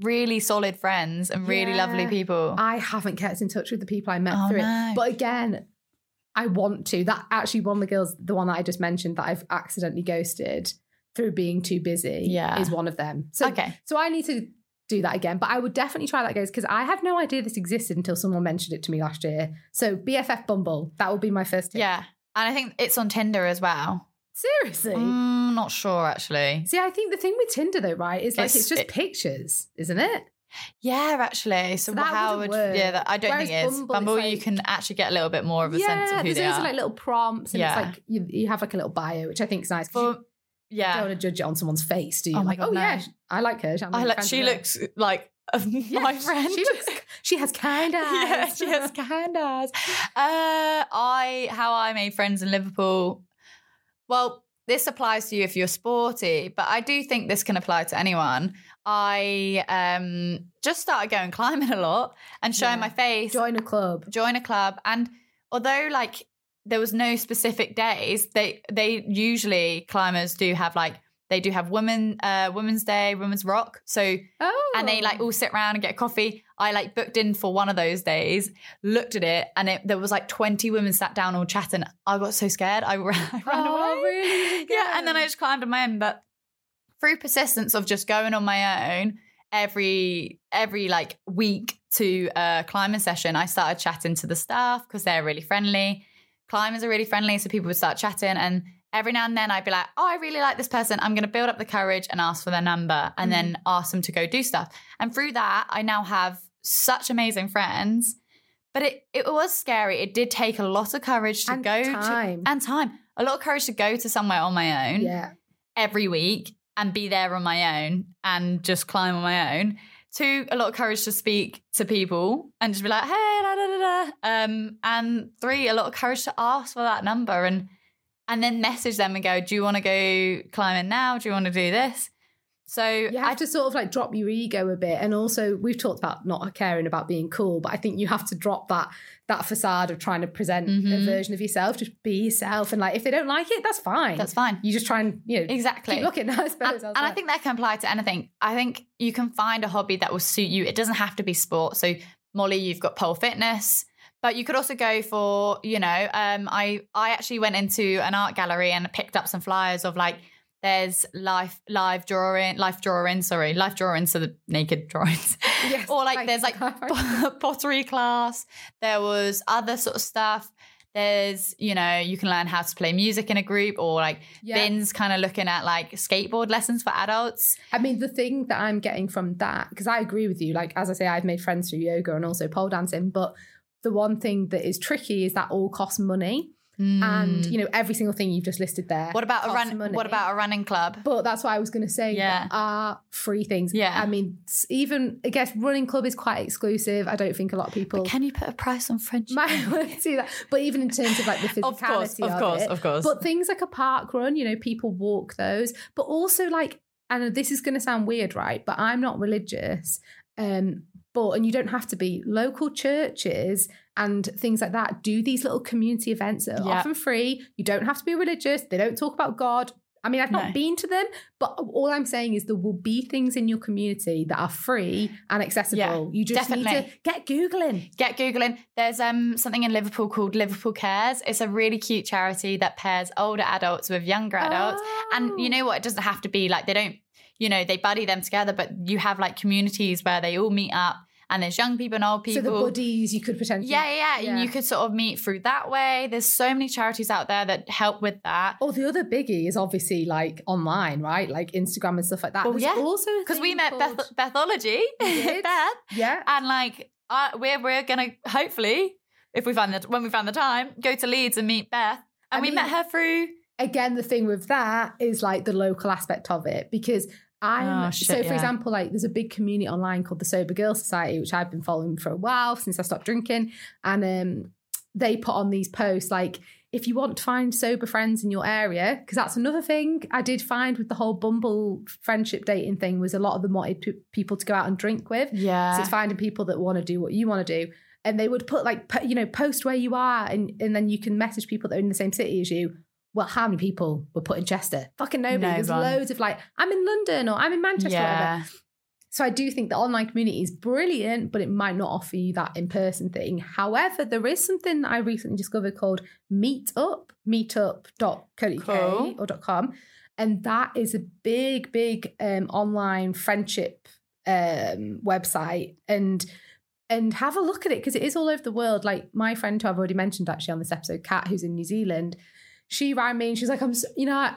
[0.00, 2.54] really solid friends and really lovely people.
[2.58, 4.88] I haven't kept in touch with the people I met Oh, through no.
[4.90, 4.94] it.
[4.94, 5.66] But again,
[6.34, 7.04] I want to.
[7.04, 10.02] That actually one of the girls, the one that I just mentioned that I've accidentally
[10.02, 10.72] ghosted
[11.16, 12.60] through being too busy Yeah.
[12.60, 13.28] is one of them.
[13.32, 13.78] So okay.
[13.84, 14.46] so I need to
[14.88, 15.38] do that again.
[15.38, 18.16] But I would definitely try that guys because I had no idea this existed until
[18.16, 19.54] someone mentioned it to me last year.
[19.72, 21.80] So BFF Bumble, that would be my first tip.
[21.80, 22.04] Yeah.
[22.36, 24.07] And I think it's on Tinder as well.
[24.62, 24.94] Seriously.
[24.94, 26.64] Mm, not sure actually.
[26.66, 28.88] See, I think the thing with Tinder though, right, is like it's, It's- just it-
[28.88, 30.22] pictures, isn't it?
[30.80, 31.76] Yeah, actually.
[31.76, 32.74] So, So how wouldn't work.
[32.76, 32.92] yeah?
[32.92, 33.72] That, I don't Whereas think it is.
[33.80, 36.20] Bumble, Bumble, it's you can actually get a little bit more of a sense of
[36.24, 36.60] who they are.
[36.60, 37.78] like little prompts and Yeah.
[37.80, 39.88] it's like you, you have like a little bio, which I think is nice.
[39.88, 40.20] you For,
[40.70, 42.38] yeah, don't want to judge it on someone's face, do you?
[42.38, 42.80] Oh like, God, oh no.
[42.80, 43.76] yeah, I like her.
[43.82, 44.22] I'm like.
[44.22, 45.30] She with her." looks like
[45.66, 46.50] Yeah, my friend.
[46.54, 46.86] She looks.
[47.22, 48.04] She has kind eyes.
[48.04, 49.70] yeah, she has kind eyes.
[50.16, 53.22] Uh, I how I made friends in Liverpool.
[54.08, 57.84] Well, this applies to you if you're sporty, but I do think this can apply
[57.84, 58.54] to anyone.
[58.84, 62.80] I um just started going climbing a lot and showing Yeah.
[62.80, 63.32] my face.
[63.32, 64.04] Join a club.
[64.10, 65.08] join a club and
[65.52, 66.26] although like
[66.66, 70.94] there was no specific days they they usually climbers do have like
[71.30, 73.80] they do have women uh women's day women's rock.
[73.84, 76.44] So Oh, and they like all sit around and get coffee.
[76.58, 78.50] I like booked in for one of those days
[78.82, 81.84] looked at it and it, there was like 20 women sat down all chatting.
[82.06, 82.84] I got so scared.
[82.84, 84.66] I ran, I ran Oh, away really?
[84.70, 85.98] yeah and then i just climbed on my own.
[85.98, 86.22] But
[87.00, 89.18] through persistence of just going on my own
[89.52, 95.04] every every like week to a climbing session, I started chatting to the staff because
[95.04, 96.04] they're really friendly.
[96.48, 98.62] Climbers are really friendly, so people would start chatting and
[98.92, 100.98] every now and then I'd be like, oh, I really like this person.
[101.00, 103.62] I'm going to build up the courage and ask for their number and then Mm-hmm.
[103.66, 104.72] ask them to go do stuff.
[105.00, 108.16] And through that, I now have such amazing friends.
[108.74, 109.98] But it, it was scary.
[110.00, 112.44] It did take a lot of courage to And go time.
[112.44, 112.92] to and time.
[113.16, 115.30] A lot of courage to go to somewhere on my own Yeah.
[115.76, 119.78] every week and be there on my own and just climb on my own.
[120.14, 123.54] Two, a lot of courage to speak to people and just be like, hey, da,
[123.54, 124.44] da, da, da.
[124.44, 127.68] Um, and three, a lot of courage to ask for that number and
[128.28, 131.18] and then message them and go, do you want to go climbing now?
[131.18, 132.10] Do you want to do this?
[132.70, 134.98] So You have I to sort of like drop your ego a bit.
[135.00, 138.28] And also we've talked about not caring about being cool, but I think you have
[138.28, 138.90] to drop that
[139.28, 141.04] that facade of trying to present a Mhm.
[141.06, 141.78] version of yourself.
[141.78, 142.72] Just be yourself.
[142.74, 144.18] And like if they don't like it, that's fine.
[144.18, 144.58] that's fine.
[144.62, 145.94] you just try and, you know, Exactly.
[145.94, 146.82] keep looking, I suppose.
[146.82, 148.28] And, and I think that can apply to anything.
[148.42, 150.64] I think you can find a hobby that will suit you.
[150.64, 151.78] It doesn't have to be sport.
[151.78, 151.94] So
[152.34, 153.86] Mollie, you've got pole fitness,
[154.22, 158.14] but you could also go for, you know, um, I I actually went into an
[158.14, 160.16] art gallery and picked up some flyers of like
[160.62, 165.38] there's life live drawing, life drawing, sorry, life drawings, so the naked drawings.
[165.68, 166.58] Yes, or like there's like
[167.40, 168.44] pottery class.
[168.80, 170.50] There was other sort of stuff.
[170.94, 174.18] There's, you know, you can learn how to play music in a group or like
[174.42, 174.56] Yeah.
[174.56, 177.56] Vin's kind of looking at like skateboard lessons for adults.
[177.72, 180.72] I mean, the thing that I'm getting from that, because I agree with you, like,
[180.74, 183.34] as I say, I've made friends through yoga and also pole dancing, but
[183.88, 186.50] the one thing that is tricky is that all costs money.
[186.80, 189.10] And, you know, every single thing you've just listed there.
[189.10, 189.76] What about a run?
[189.76, 189.96] money.
[189.96, 190.98] What about a running club?
[191.02, 192.14] But that's what I was going to say.
[192.14, 192.46] Yeah.
[192.52, 193.74] Are free things.
[193.74, 194.00] Yeah.
[194.00, 194.38] I mean,
[194.70, 197.08] even, I guess, running club is quite exclusive.
[197.08, 199.34] I don't think a lot of people Can you put a price on friendship?
[199.34, 200.28] might want to do that.
[200.50, 203.04] But even in terms of like the physicality Of course, of course, it, of course.
[203.04, 205.72] But things like a park run, you know, people walk those.
[205.96, 206.78] But also like,
[207.10, 208.64] and this is going to sound weird, right?
[208.64, 209.98] But I'm not religious.
[210.36, 210.84] Um,
[211.14, 215.42] but and you don't have to be local churches and things like that do these
[215.44, 216.78] little community events that are Yeah.
[216.78, 217.44] often free.
[217.56, 218.62] You don't have to be religious.
[218.62, 219.72] They don't talk about God.
[220.04, 220.52] I mean, I've not No.
[220.52, 221.06] been to them,
[221.40, 225.10] but all I'm saying is there will be things in your community that are free
[225.28, 225.78] and accessible.
[225.80, 227.94] Yeah, you just need to get googling.
[227.96, 228.58] Get googling.
[228.76, 231.20] There's um something in Liverpool called Liverpool Cares.
[231.26, 234.80] It's a really cute charity that pairs older adults with younger adults.
[235.12, 235.78] And you know what?
[235.78, 236.94] It doesn't have to be like they don't,
[237.38, 240.72] you know, they buddy them together, but you have like communities where they all meet
[240.72, 240.96] up
[241.30, 242.42] and there's young people and old people.
[242.42, 244.30] So the buddies you could potentially yeah, yeah, yeah.
[244.30, 246.08] And you could sort of meet through that way.
[246.10, 248.56] There's so many charities out there that help with that.
[248.62, 251.28] Oh, the other biggie is obviously like online, right?
[251.28, 252.44] Like Instagram and stuff like that.
[252.44, 255.42] Well, There's yeah, also Because we met called- Beth- Bethology, did?
[255.42, 258.94] Beth, Yeah, and like uh, we're we're gonna hopefully,
[259.34, 261.98] if we find the when we find the time, go to Leeds and meet Beth.
[262.32, 263.28] And I we mean- met her through.
[263.58, 267.06] again, the thing with that is like the local aspect of it because
[267.40, 268.34] I'm Oh, shit, so for yeah.
[268.34, 271.62] example, like there's a big community online called the Sober Girl Society, which I've been
[271.62, 273.52] following for a while since I stopped drinking,
[273.84, 274.52] and um,
[274.94, 276.40] they put on these posts like.
[276.70, 280.20] If you want to find sober friends in your area, because that's another thing I
[280.20, 283.80] did find with the whole Bumble friendship dating thing was a lot of them wanted
[283.80, 285.30] p- people to go out and drink with.
[285.30, 285.80] So Yeah.
[285.80, 287.72] it's finding people that want to do what you want to do.
[288.04, 290.98] And they would put like, you know, post where you are and, and then you
[291.00, 292.74] can message people that are in the same city as you.
[293.18, 294.86] Well, how many people were put in Chester?
[294.96, 295.44] Fucking nobody.
[295.44, 295.80] No There's one.
[295.80, 298.20] loads of like, I'm in London or I'm in Manchester or whatever.
[298.22, 298.42] yeah.
[299.10, 302.32] So I do think the online community is brilliant, but it might not offer you
[302.34, 303.38] that in-person thing.
[303.38, 306.02] However, there is something that I recently discovered called
[306.32, 309.14] Meetup, meetup.co.uk Cool.
[309.18, 309.72] or .com.
[310.16, 313.88] And that is a big, big um, online friendship
[314.28, 315.74] um, website.
[315.88, 316.24] And
[316.90, 318.84] and have a look at it because it is all over the world.
[318.84, 321.64] Like my friend who I've already mentioned actually on this episode, Kat, who's in New
[321.64, 322.16] Zealand,
[322.68, 324.30] she rang me and she's like, I'm, so, you know,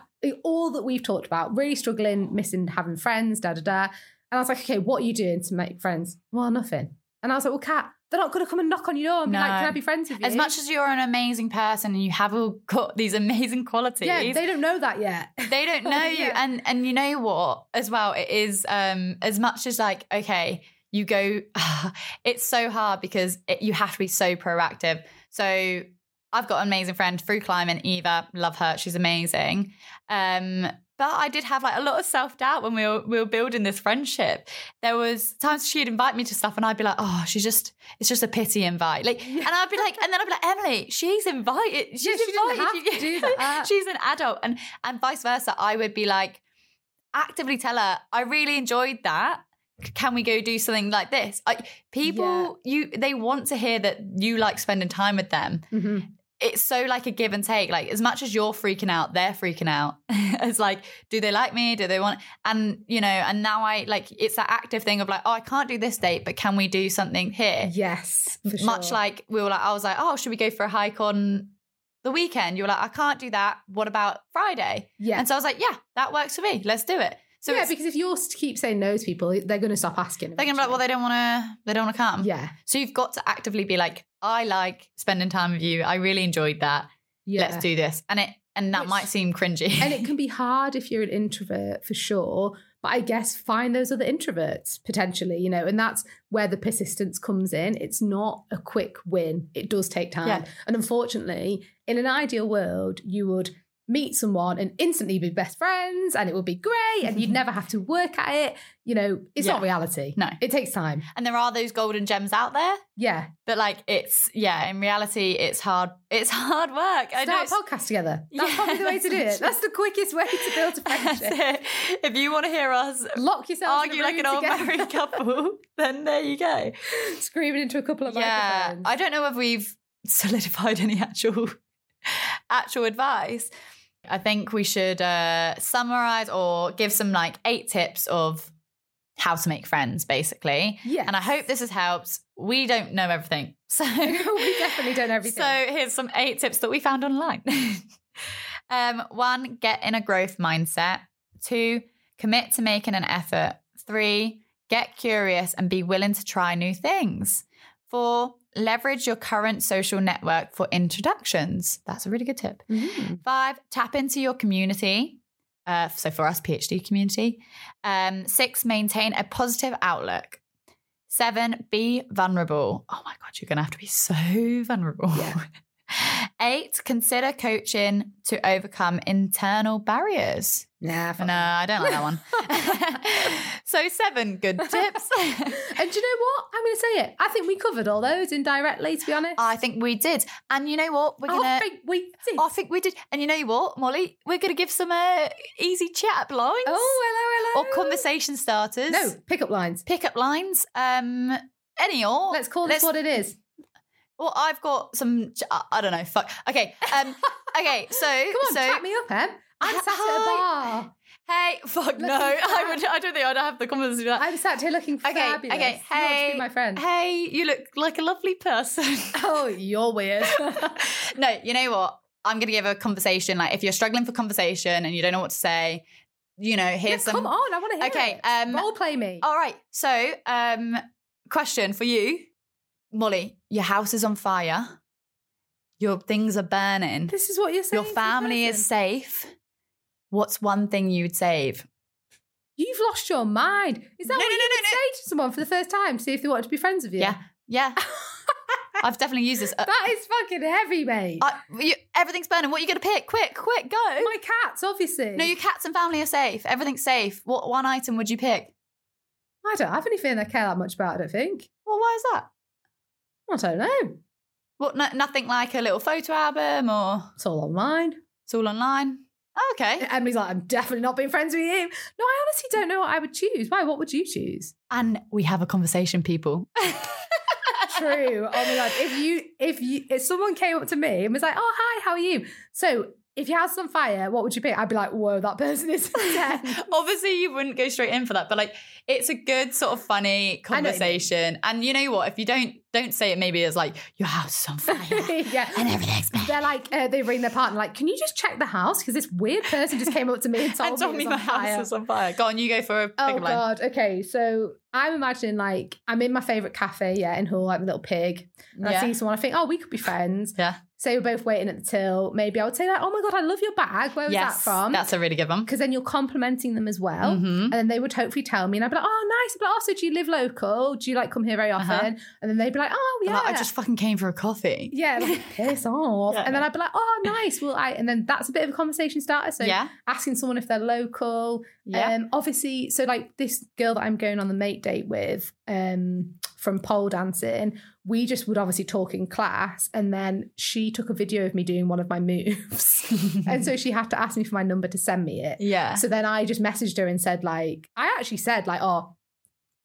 [0.43, 3.83] all that we've talked about, really struggling, missing having friends, da da da.
[3.83, 6.17] And I was like, okay, what are you doing to make friends?
[6.31, 6.95] Well, nothing.
[7.23, 9.13] And I was like, well, Kat, they're not going to come and knock on your
[9.13, 10.25] door and be like, can I be friends with you?
[10.25, 14.07] As much as you're an amazing person and you have all got these amazing qualities,
[14.07, 15.29] yeah, they don't know that yet.
[15.49, 16.43] they don't know you Yeah.
[16.43, 20.63] and and you know what as well it is um as much as like okay
[20.91, 21.41] you go
[22.25, 25.81] it's so hard because it, you have to be so proactive so
[26.33, 29.73] i've got an amazing friend through climbing eva love her she's amazing
[30.09, 30.67] um
[30.97, 33.25] but I did have like a lot of self doubt when we were we were
[33.25, 34.47] building this friendship.
[34.83, 37.73] There was times she'd invite me to stuff, and I'd be like, "Oh, she's just
[37.99, 40.45] it's just a pity invite." Like, and I'd be like, and then I'd be like,
[40.45, 41.99] "Emily, she's invited.
[41.99, 42.91] She's Yeah, invited have you.
[42.91, 43.65] to do that.
[43.67, 46.39] she's an adult and and vice versa i would be like
[47.15, 49.41] actively tell her i really enjoyed that
[49.95, 53.97] can we go do something like this like people you they want to hear that
[54.17, 56.09] you like spending time with them Mhm.
[56.41, 57.69] It's so like a give and take.
[57.69, 59.97] Like as much as you're freaking out, they're freaking out.
[60.09, 60.79] it's like,
[61.09, 61.75] do they like me?
[61.75, 62.19] Do they want?
[62.43, 65.39] And you know, and now I like it's that active thing of like, oh, I
[65.39, 67.69] can't do this date, but can we do something here?
[67.71, 70.69] Yes, Much like we were like, I was like, oh, should we go for a
[70.69, 71.49] hike on
[72.03, 72.57] the weekend?
[72.57, 73.59] You were like, I can't do that.
[73.67, 74.89] What about Friday?
[74.97, 75.19] yeah.
[75.19, 76.61] And so I was like, yeah, that works for me.
[76.65, 77.15] Let's do it.
[77.41, 79.97] So yeah, because if you to keep saying no to people, they're going to stop
[79.99, 80.35] asking.
[80.35, 81.57] they're gonna be like, well, they don't want to.
[81.65, 82.23] They don't want to come.
[82.23, 85.81] yeah, So you've got to actively be like, I like spending time with you.
[85.81, 86.87] I really enjoyed that.
[87.25, 87.41] yeah.
[87.41, 88.03] Let's do this.
[88.09, 89.71] And it and that Which- might seem cringy.
[89.81, 92.53] and it can be hard if you're an introvert for sure.
[92.83, 97.19] But I guess find those other introverts potentially, you know, and that's where the persistence
[97.19, 97.77] comes in.
[97.79, 99.49] It's not a quick win.
[99.53, 100.27] It does take time.
[100.27, 100.45] Yeah.
[100.65, 103.51] And unfortunately, in an ideal world, you would
[103.91, 107.51] meet someone and instantly be best friends and it would be great and you'd never
[107.51, 108.55] have to work at it.
[108.85, 110.13] You know, it's not reality.
[110.17, 110.29] No.
[110.41, 111.03] It takes time.
[111.15, 112.75] and there are those golden gems out there.
[112.95, 113.27] Yeah.
[113.45, 117.09] But like it's yeah, in reality it's hard it's hard work.
[117.15, 118.23] I know Start a podcast together.
[118.31, 119.39] That's Yeah, probably the way to do it.
[119.39, 121.61] that's the quickest way to build a friendship.
[122.03, 126.05] If you want to hear us Lock yourself argue like an old married couple, then
[126.05, 126.71] there you go.
[127.19, 128.51] screaming into a couple of Yeah.
[128.69, 128.81] microphones.
[128.85, 129.75] I don't know if we've
[130.05, 131.49] solidified any actual
[132.49, 133.49] actual advice.
[134.09, 138.51] I think we should uh summarize or give some like eight tips of
[139.21, 140.79] how to make friends, basically.
[140.83, 141.03] Yeah.
[141.05, 142.19] And I hope this has helped.
[142.35, 143.55] We don't know everything.
[143.73, 145.41] So we definitely don't know everything.
[145.41, 147.41] So here's some eight tips that we found online.
[148.69, 150.99] um, one, get in a growth mindset.
[151.41, 151.81] Two,
[152.17, 153.55] commit to making an effort.
[153.87, 157.45] Three, get curious and be willing to try new things.
[157.89, 161.79] Four, leverage your current social network for introductions.
[161.85, 162.63] That's a really good tip.
[162.69, 163.23] Mhm.
[163.23, 165.19] Five, tap into your community.
[165.67, 167.39] Uh, so for us, PhD community.
[167.83, 170.41] Um, six, maintain a positive outlook.
[171.07, 172.85] Seven, be vulnerable.
[172.89, 174.13] Oh my God, you're going to have to be so
[174.63, 175.11] vulnerable.
[175.17, 175.43] Yeah.
[176.41, 180.67] Eight, consider coaching to overcome internal barriers.
[180.83, 182.19] Nah, No, I don't like that one.
[183.65, 185.09] so, seven good tips.
[185.19, 186.45] And do you know what?
[186.53, 187.15] I'm going to say it.
[187.19, 189.35] I think we covered all those indirectly, to be honest.
[189.37, 190.25] I think we did.
[190.49, 191.19] And you know what?
[191.21, 191.33] We're to.
[191.35, 192.39] I think we did.
[192.39, 192.95] I think we did.
[193.11, 194.17] And you know what, Mollie?
[194.25, 195.29] We're going to give some uh,
[195.59, 197.69] easy chat lines oh, hello, hello.
[197.69, 198.91] or conversation starters.
[198.91, 199.83] No, pickup lines.
[199.83, 200.65] Pickup lines.
[200.75, 201.37] Um,
[201.79, 202.31] any or.
[202.31, 203.37] Let's call this let's- what it is.
[204.21, 205.33] Well, I've got some.
[205.49, 206.05] I I don't know.
[206.05, 206.29] Fuck.
[206.49, 206.75] Okay.
[206.95, 207.15] Um.
[207.59, 207.85] Okay.
[207.91, 208.05] So.
[208.07, 208.59] Come on, so.
[208.61, 209.29] chat me up, Em.
[209.59, 210.95] I'm sat at a bar.
[211.27, 211.59] Hey.
[211.65, 211.99] Fuck.
[211.99, 212.07] No.
[212.07, 212.85] Looking I would.
[212.85, 214.21] I don't think I'd have the confidence to do that.
[214.21, 215.55] I'm sat here looking Okay, fabulous.
[215.57, 216.29] okay, You hey.
[216.31, 216.79] be my friend.
[216.79, 218.85] Hey, you look like a lovely person.
[219.23, 220.23] Oh, you're weird.
[221.17, 221.99] no, you know what?
[222.23, 223.37] I'm going to give a conversation.
[223.37, 225.83] Like, if you're struggling for conversation and you don't know what to say,
[226.37, 227.15] you know, yeah, here's some.
[227.15, 228.25] come on, I want to hear Okay, it.
[228.25, 229.19] um, Role play me.
[229.23, 229.57] All right.
[229.71, 230.77] So, um,
[231.29, 232.19] question for you,
[232.91, 233.37] Mollie.
[233.49, 234.67] Your house is on fire.
[235.79, 237.07] Your things are burning.
[237.07, 237.83] this is what you're saying.
[237.83, 239.25] Your family is safe.
[240.09, 241.65] What's one thing you'd save?
[242.57, 243.77] You've lost your mind.
[243.97, 245.97] Is that No, what no, you no, would say to someone for the first time
[245.97, 246.99] to see if they want to be friends with you?
[246.99, 247.15] Yeah,
[247.47, 247.73] yeah.
[248.83, 249.53] I've definitely used this.
[249.57, 251.19] Uh, that is fucking heavy, mate.
[251.21, 252.51] I, you, everything's burning.
[252.51, 253.07] What are you going to pick?
[253.07, 253.77] Quick, quick, go.
[254.03, 255.11] My cats, obviously.
[255.11, 256.45] No, your cats and family are safe.
[256.45, 257.21] Everything's safe.
[257.25, 258.53] What one item would you pick?
[259.45, 261.47] I don't have anything I care that much about, I don't think.
[261.65, 262.27] Well, why is that?
[263.33, 263.97] I don't know.
[264.57, 264.75] What?
[264.75, 267.93] No, nothing like a little photo album or It's all online.
[268.25, 268.99] it's all online.
[269.37, 269.85] Oh, okay.
[269.89, 271.67] Emily's like, I'm definitely not being friends with you.
[271.97, 273.47] No, I honestly don't know what I would choose.
[273.49, 273.63] Why?
[273.63, 274.53] What would you choose?
[274.69, 276.49] And we have a conversation, people.
[277.77, 278.27] True.
[278.27, 278.71] Oh my god.
[278.75, 281.81] If you if you if someone came up to me and was like, "Oh hi,
[281.85, 284.57] how are you?" So if your house is on fire, what would you pick?
[284.57, 286.41] I'd be like, "Whoa, that person is dead."
[286.71, 288.53] Obviously, you wouldn't go straight in for that, but like,
[288.87, 290.63] it's a good sort of funny I know what you mean.
[290.63, 291.39] conversation.
[291.43, 292.07] And you know what?
[292.07, 294.77] If you don't don't say it, maybe as like your house is on fire
[295.09, 295.49] yeah.
[295.57, 296.25] and everything's bad.
[296.27, 298.79] They're like, uh, they ring their partner, like, can you just check the house?
[298.79, 301.03] Because this weird person just came up to me and told, And told me, me
[301.05, 301.55] it my was on fire.
[301.57, 302.13] house is on fire.
[302.13, 303.21] Go on, you go for a Oh line.
[303.21, 303.61] god.
[303.61, 307.65] Okay, so I'm imagining like I'm in my favorite cafe, yeah, in Hull, like the
[307.65, 308.29] little pig.
[308.55, 310.33] And I see someone, I think, oh, we could be friends.
[310.37, 310.55] Yeah.
[310.81, 312.11] Say we're both waiting at the till.
[312.15, 313.91] Maybe I would say like, oh my god, I love your bag.
[313.91, 314.71] Where was yes, that from?
[314.71, 315.41] that's a really good one.
[315.45, 317.15] Because then you're complimenting them as well.
[317.15, 317.43] Mhm.
[317.43, 319.37] And then they would hopefully tell me, and I'd be like, oh, nice.
[319.37, 320.73] Be like, oh, do you live local?
[320.73, 321.69] Do you like come here very often?
[321.69, 322.03] Uh-huh.
[322.23, 323.13] And then they'd be like, oh, yeah.
[323.13, 324.71] Like, I just fucking came for a coffee.
[324.73, 326.15] yeah, like, piss off.
[326.15, 326.23] Yeah.
[326.23, 327.43] And then I'd be like, oh, nice.
[327.43, 329.31] Well, I, and then that's a bit of a conversation starter.
[329.31, 331.43] So yeah, asking someone if they're local.
[331.63, 331.93] yeah.
[331.93, 336.15] Um, obviously, so like this girl that I'm going on the mate date with um,
[336.41, 337.53] from pole dancing,
[337.85, 339.69] we just would obviously talk in class.
[339.75, 342.83] And then she took a video of me doing one of my moves.
[343.27, 345.37] and so she had to ask me for my number to send me it.
[345.39, 345.75] yeah.
[345.75, 348.95] So then I just messaged her and said, like, I actually said, like, oh,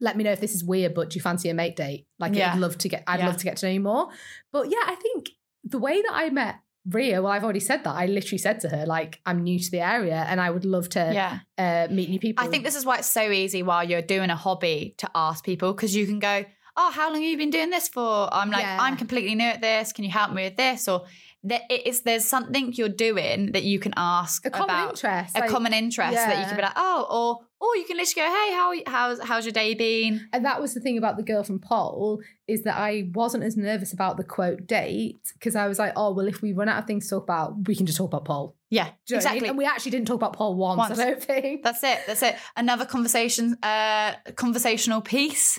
[0.02, 2.06] let me know if this is weird, but do you fancy a mate date?
[2.18, 2.52] Like, Yeah.
[2.52, 3.26] I'd love to get, I'd Yeah.
[3.28, 4.08] love to get to know you more.
[4.52, 5.30] But yeah, I think
[5.64, 6.56] the way that I met
[6.88, 7.96] Ria, well, I've already said that.
[7.96, 10.88] I literally said to her, like, I'm new to the area and I would love
[10.90, 11.38] to Yeah.
[11.58, 12.44] uh, meet new people.
[12.44, 15.44] I think this is why it's so easy while you're doing a hobby to ask
[15.44, 16.44] people because you can go,
[16.76, 18.28] Oh, how long have you been doing this for?
[18.32, 18.78] I'm like, Yeah.
[18.80, 19.92] I'm completely new at this.
[19.92, 20.88] Can you help me with this?
[20.88, 21.04] Or
[21.42, 25.36] there, it is, there's something you're doing that you can ask a common about interest.
[25.36, 28.28] a like- common interest that you can be like, Oh, or or you can literally
[28.28, 30.28] go, Hey, how how's how's your day been?
[30.32, 33.56] And that was the thing about the girl from Pole is that I wasn't as
[33.56, 36.78] nervous about the quote date because I was like, oh, well, if we run out
[36.80, 38.54] of things to talk about, we can just talk about Pole.
[38.68, 39.36] Yeah, Do you know what I mean?
[39.36, 39.48] exactly.
[39.48, 40.98] And we actually didn't talk about Pole once, Once.
[40.98, 41.62] I don't think.
[41.62, 42.00] That's it.
[42.06, 42.36] That's it.
[42.56, 45.58] Another conversation, uh, conversational piece.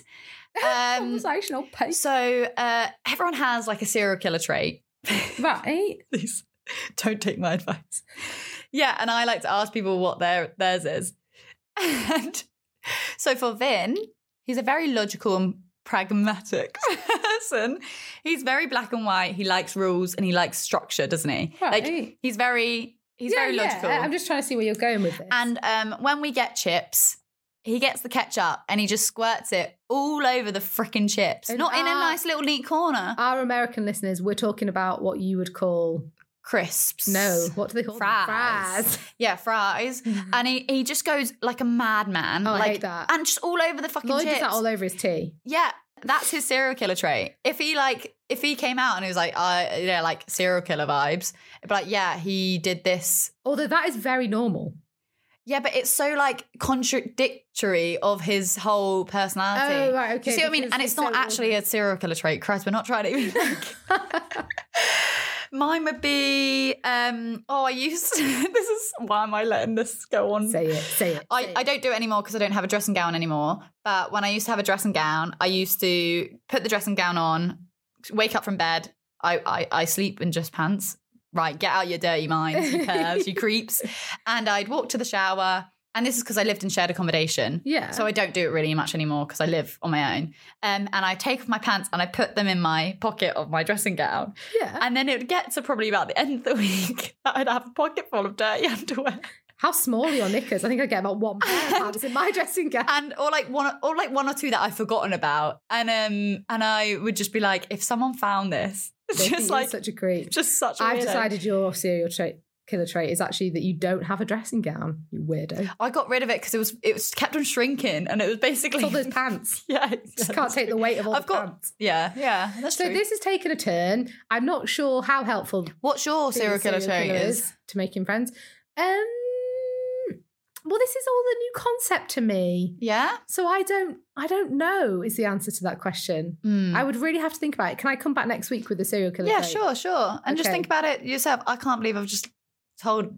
[0.66, 1.20] Um,
[1.72, 2.00] pace.
[2.00, 4.84] so uh, everyone has like a serial killer trait.
[5.40, 5.98] Right.
[6.14, 6.44] Please
[6.98, 8.02] don't take my advice.
[8.72, 11.14] Yeah, and I like to ask people what their theirs is.
[11.80, 12.44] And
[13.18, 13.98] so for Vin,
[14.46, 16.78] he's a very logical and pragmatic
[17.24, 17.80] person.
[18.24, 19.36] He's very black and white.
[19.36, 21.54] He likes rules and he likes structure, doesn't he?
[21.62, 22.18] Like Right.
[22.22, 23.64] he's very he's Yeah, very yeah.
[23.64, 23.90] logical.
[23.92, 25.28] I'm just trying to see where you're going with this.
[25.32, 27.18] And um, when we get chips,
[27.68, 31.60] he gets the ketchup and he just squirts it all over the freaking chips, And
[31.60, 33.16] not in a nice little neat corner.
[33.18, 36.04] our American listeners, we're talking about what you would call
[36.44, 37.10] Crisps.
[37.10, 38.00] no, what do they call them?
[38.00, 38.26] Fries.
[38.26, 39.00] Fries.
[39.18, 40.02] Yeah, fries.
[40.34, 42.48] and he, he just goes like a madman.
[42.48, 43.12] Oh, I like, hate that.
[43.12, 44.34] And just all over the fucking Lloyd chips.
[44.36, 45.34] does that all over his tea.
[45.44, 45.72] yeah,
[46.04, 47.36] that's his serial killer trait.
[47.44, 50.62] If he like, if he came out and he was like, uh, yeah, like serial
[50.62, 53.32] killer vibes, it'd like, yeah, he did this.
[53.44, 54.74] Although that is very normal.
[55.48, 59.76] Yeah, but it's so like contradictory of his whole personality.
[59.76, 60.24] Oh, right, okay.
[60.24, 60.70] Do you see what I mean?
[60.74, 62.42] And it's not so actually a serial killer trait.
[62.42, 63.34] Christ, we're not trying to even
[63.90, 64.46] like.
[65.54, 68.24] Mine would be, um, oh, I used to,
[68.54, 70.50] this is why am I letting this go on?
[70.50, 70.82] Say it.
[70.82, 71.26] Say it.
[71.32, 71.66] I, say I it.
[71.66, 73.60] don't do it anymore because I don't have a dressing gown anymore.
[73.86, 76.96] But when I used to have a dressing gown, I used to put the dressing
[76.96, 77.60] gown on,
[78.12, 78.92] wake up from bed.
[79.24, 80.98] I, I, I sleep in just pants.
[81.34, 83.82] Right, get out your dirty minds, you pervs, you creeps.
[84.26, 85.66] And I'd walk to the shower.
[85.96, 87.62] And this is because I lived in shared accommodation.
[87.66, 87.90] Yeah.
[87.90, 90.34] So I don't do it really much anymore because I live on my own.
[90.62, 93.50] Um, and I take off my pants and I put them in my pocket of
[93.50, 94.36] my dressing gown.
[94.60, 94.78] yeah.
[94.80, 97.48] And then it would get to probably about the end of the week that I'd
[97.48, 99.20] have a pocket full of dirty underwear.
[99.56, 100.64] How small are your knickers?
[100.64, 102.86] I think I get about one pair of pants in my dressing gown.
[102.88, 105.62] and or like one or like one or two that I've forgotten about.
[105.72, 109.88] And um and I would just be like, if someone found this, Just like such
[109.88, 110.30] a creep.
[110.30, 111.02] just such a I've weirdo.
[111.04, 112.38] decided your serial trait,
[112.68, 115.04] killer trait is actually that you don't have a dressing gown.
[115.12, 115.70] You weirdo.
[115.80, 118.28] I got rid of it because it was it was kept on shrinking and it
[118.28, 119.64] was basically It's all those pants.
[119.70, 121.74] yeah, Just can't take the weight of all I've the got- pants.
[121.80, 122.94] Yeah, yeah, that's So true.
[122.94, 124.10] this has taken a turn.
[124.30, 127.54] I'm not sure how helpful What's your serial killer trait is?
[127.70, 128.32] to making friends.
[128.76, 129.06] Um,
[130.66, 132.76] well, this is all a new concept to me.
[132.80, 133.18] Yeah.
[133.28, 135.02] So I don't, I don't know.
[135.02, 136.38] Is the answer to that question?
[136.46, 136.76] Mm.
[136.76, 137.78] I would really have to think about it.
[137.78, 139.30] Can I come back next week with the serial killer?
[139.30, 140.20] Yeah, sure, sure.
[140.26, 141.42] And just think about it yourself.
[141.48, 142.28] I can't believe I've just
[142.82, 143.14] told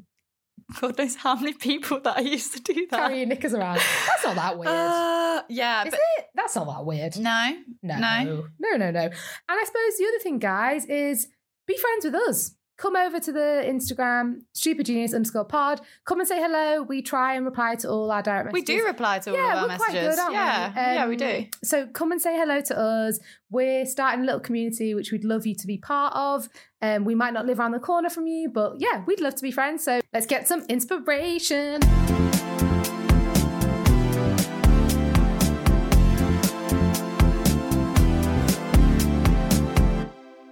[0.79, 2.99] God knows how many people that I used to do that.
[2.99, 3.77] Carry your knickers around.
[4.07, 4.69] That's not that weird.
[4.71, 6.25] Uh, yeah, is but it?
[6.35, 7.17] That's not that weird.
[7.17, 8.45] no, No, No.
[8.59, 8.99] no, no, no.
[9.01, 9.11] And
[9.49, 11.27] I suppose the other thing, guys, is
[11.65, 12.51] be friends with us.
[12.79, 15.81] Come over to the Instagram, stupid genius underscore pod.
[16.05, 16.81] Come and say hello.
[16.81, 18.69] We try and reply to all our direct messages.
[18.69, 20.15] we do reply to all Yeah, of our we're quite messages.
[20.15, 20.35] good, aren't we?
[20.37, 21.45] yeah, yeah, we Um, do.
[21.61, 23.19] So come and say hello to us.
[23.51, 26.47] We're starting a little community which we'd love you to be part of.
[26.81, 29.41] Um, we might not live around the corner from you, but yeah, we'd love to
[29.41, 29.83] be friends.
[29.83, 31.81] So let's get some inspiration.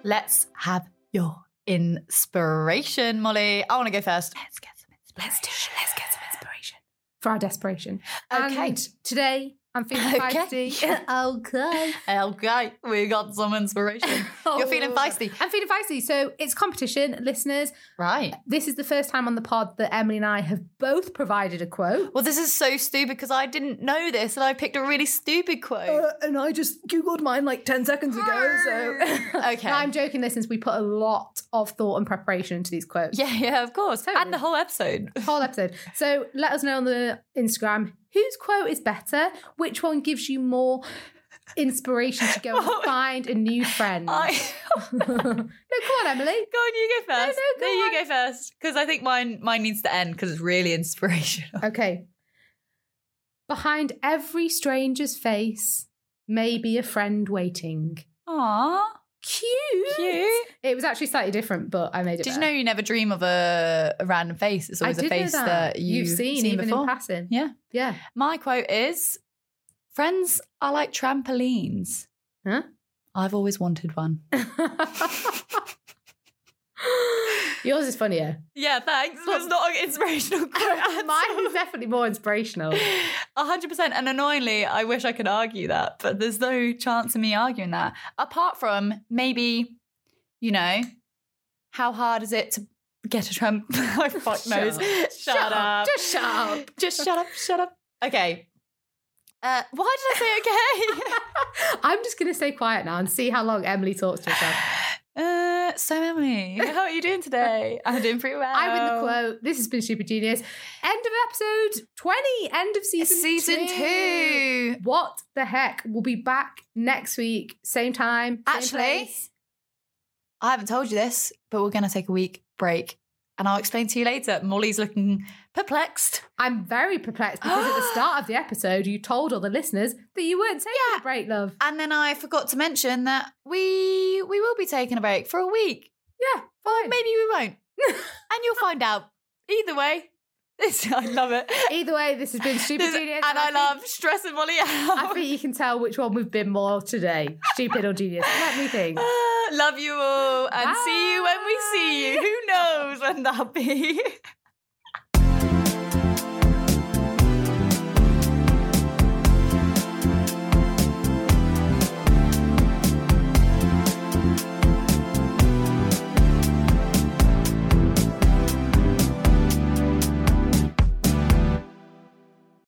[0.03, 1.35] Let's have your
[1.67, 3.67] inspiration, Mollie.
[3.69, 4.33] I want to go first.
[4.35, 5.29] Let's get some inspiration.
[5.29, 5.69] Let's do it.
[5.79, 6.77] Let's get some inspiration
[7.21, 7.99] for our desperation.
[8.33, 8.69] Okay.
[8.69, 10.69] And today I'm feeling Okay.
[10.71, 11.09] feisty.
[11.37, 11.93] okay.
[12.09, 14.09] Okay, we got some inspiration.
[14.45, 15.31] You're feeling feisty.
[15.39, 16.01] I'm feeling feisty.
[16.01, 17.71] So it's competition, listeners.
[17.97, 18.33] Right.
[18.45, 21.61] This is the first time on the pod that Emily and I have both provided
[21.61, 22.13] a quote.
[22.13, 25.05] Well, this is so stupid because I didn't know this and I picked a really
[25.05, 25.89] stupid quote.
[26.03, 28.57] Uh, and I just googled mine like 10 seconds ago.
[28.65, 28.97] So
[29.35, 29.67] Okay.
[29.67, 30.47] No, I'm joking, listeners.
[30.47, 33.17] We put a lot of thought and preparation into these quotes.
[33.19, 34.01] yeah, yeah, of course.
[34.01, 34.21] Totally.
[34.23, 35.11] And the whole episode.
[35.25, 35.73] Whole episode.
[35.93, 40.39] So let us know on the Instagram whose quote is better, which one gives you
[40.39, 40.81] more
[41.55, 44.09] inspiration to go and find a new friend.
[44.09, 44.31] I...
[44.91, 45.17] no, come
[46.01, 46.25] on, Emily.
[46.25, 47.39] Go on, you go first.
[47.59, 50.41] no, go you go first because I think mine mine needs to end because it's
[50.41, 51.65] really inspirational.
[51.65, 52.05] Okay.
[53.47, 55.87] Behind every stranger's face
[56.27, 57.97] may be a friend waiting.
[58.27, 58.83] Aww,
[59.21, 59.95] Cute.
[59.95, 60.26] cute.
[60.63, 62.23] It was actually slightly different, but I made it.
[62.23, 64.69] Did you know you never dream of a, a random face?
[64.69, 66.81] It's always a face that, you've seen, even before.
[66.81, 67.27] in passing.
[67.29, 67.49] Yeah.
[67.71, 67.95] Yeah.
[68.15, 69.19] My quote is
[69.93, 72.07] Friends are like trampolines.
[72.45, 72.63] Huh?
[73.15, 74.21] I've always wanted one.
[77.63, 78.37] Yours is funnier.
[78.55, 79.19] Yeah, thanks.
[79.25, 81.05] But it's not an inspirational quote.
[81.05, 82.73] Mine is definitely more inspirational.
[83.35, 83.93] hundred percent.
[83.93, 87.71] And annoyingly, I wish I could argue that, but there's no chance of me arguing
[87.71, 87.93] that.
[88.17, 89.75] Apart from maybe,
[90.39, 90.81] you know,
[91.71, 92.67] how hard is it to
[93.07, 93.65] get a Trump?
[93.73, 94.77] I fuck Shut knows.
[94.77, 94.83] up.
[94.83, 95.51] Shut, Shut up.
[95.53, 95.87] up.
[95.87, 96.69] Just shut up.
[96.79, 97.27] Just shut up.
[97.35, 97.73] Shut up.
[98.03, 98.47] Okay.
[99.43, 101.79] Uh, why did I say okay?
[101.83, 104.55] I'm just going to stay quiet now and see how long Emily talks to herself.
[105.17, 107.79] Uh, so Emily, how are you doing today?
[107.83, 108.53] I'm doing pretty well.
[108.55, 109.43] I'm in the quote.
[109.43, 110.41] This has been Stupid Genius.
[110.83, 112.19] End of episode 20.
[112.53, 114.75] End of season, Season two.
[114.83, 115.81] What the heck?
[115.87, 117.57] We'll be back next week.
[117.63, 118.35] Same time.
[118.35, 119.29] Same Actually, place.
[120.41, 122.97] I haven't told you this, but we're going to take a week break.
[123.39, 124.39] And I'll explain to you later.
[124.43, 125.23] Mollie's looking
[125.53, 126.23] perplexed.
[126.39, 129.93] I'm very perplexed because at the start of the episode, you told all the listeners
[130.15, 130.97] that you weren't taking Yeah.
[130.97, 131.55] a break, love.
[131.61, 135.39] And then I forgot to mention that we we will be taking a break for
[135.39, 135.91] a week.
[136.19, 136.89] Yeah, fine.
[136.89, 137.55] Maybe we won't.
[137.87, 139.03] and you'll find out.
[139.49, 140.09] Either way,
[140.59, 141.51] this, I love it.
[141.71, 143.21] Either way, this has been Stupid Genius.
[143.27, 144.67] and I, think- love stressing Mollie out.
[144.97, 147.37] I think you can tell which one we've been more today.
[147.53, 148.25] Stupid or genius.
[148.25, 148.99] Let me think.
[149.53, 152.21] Love you all and see you when we see you.
[152.21, 154.01] Who knows when that'll be?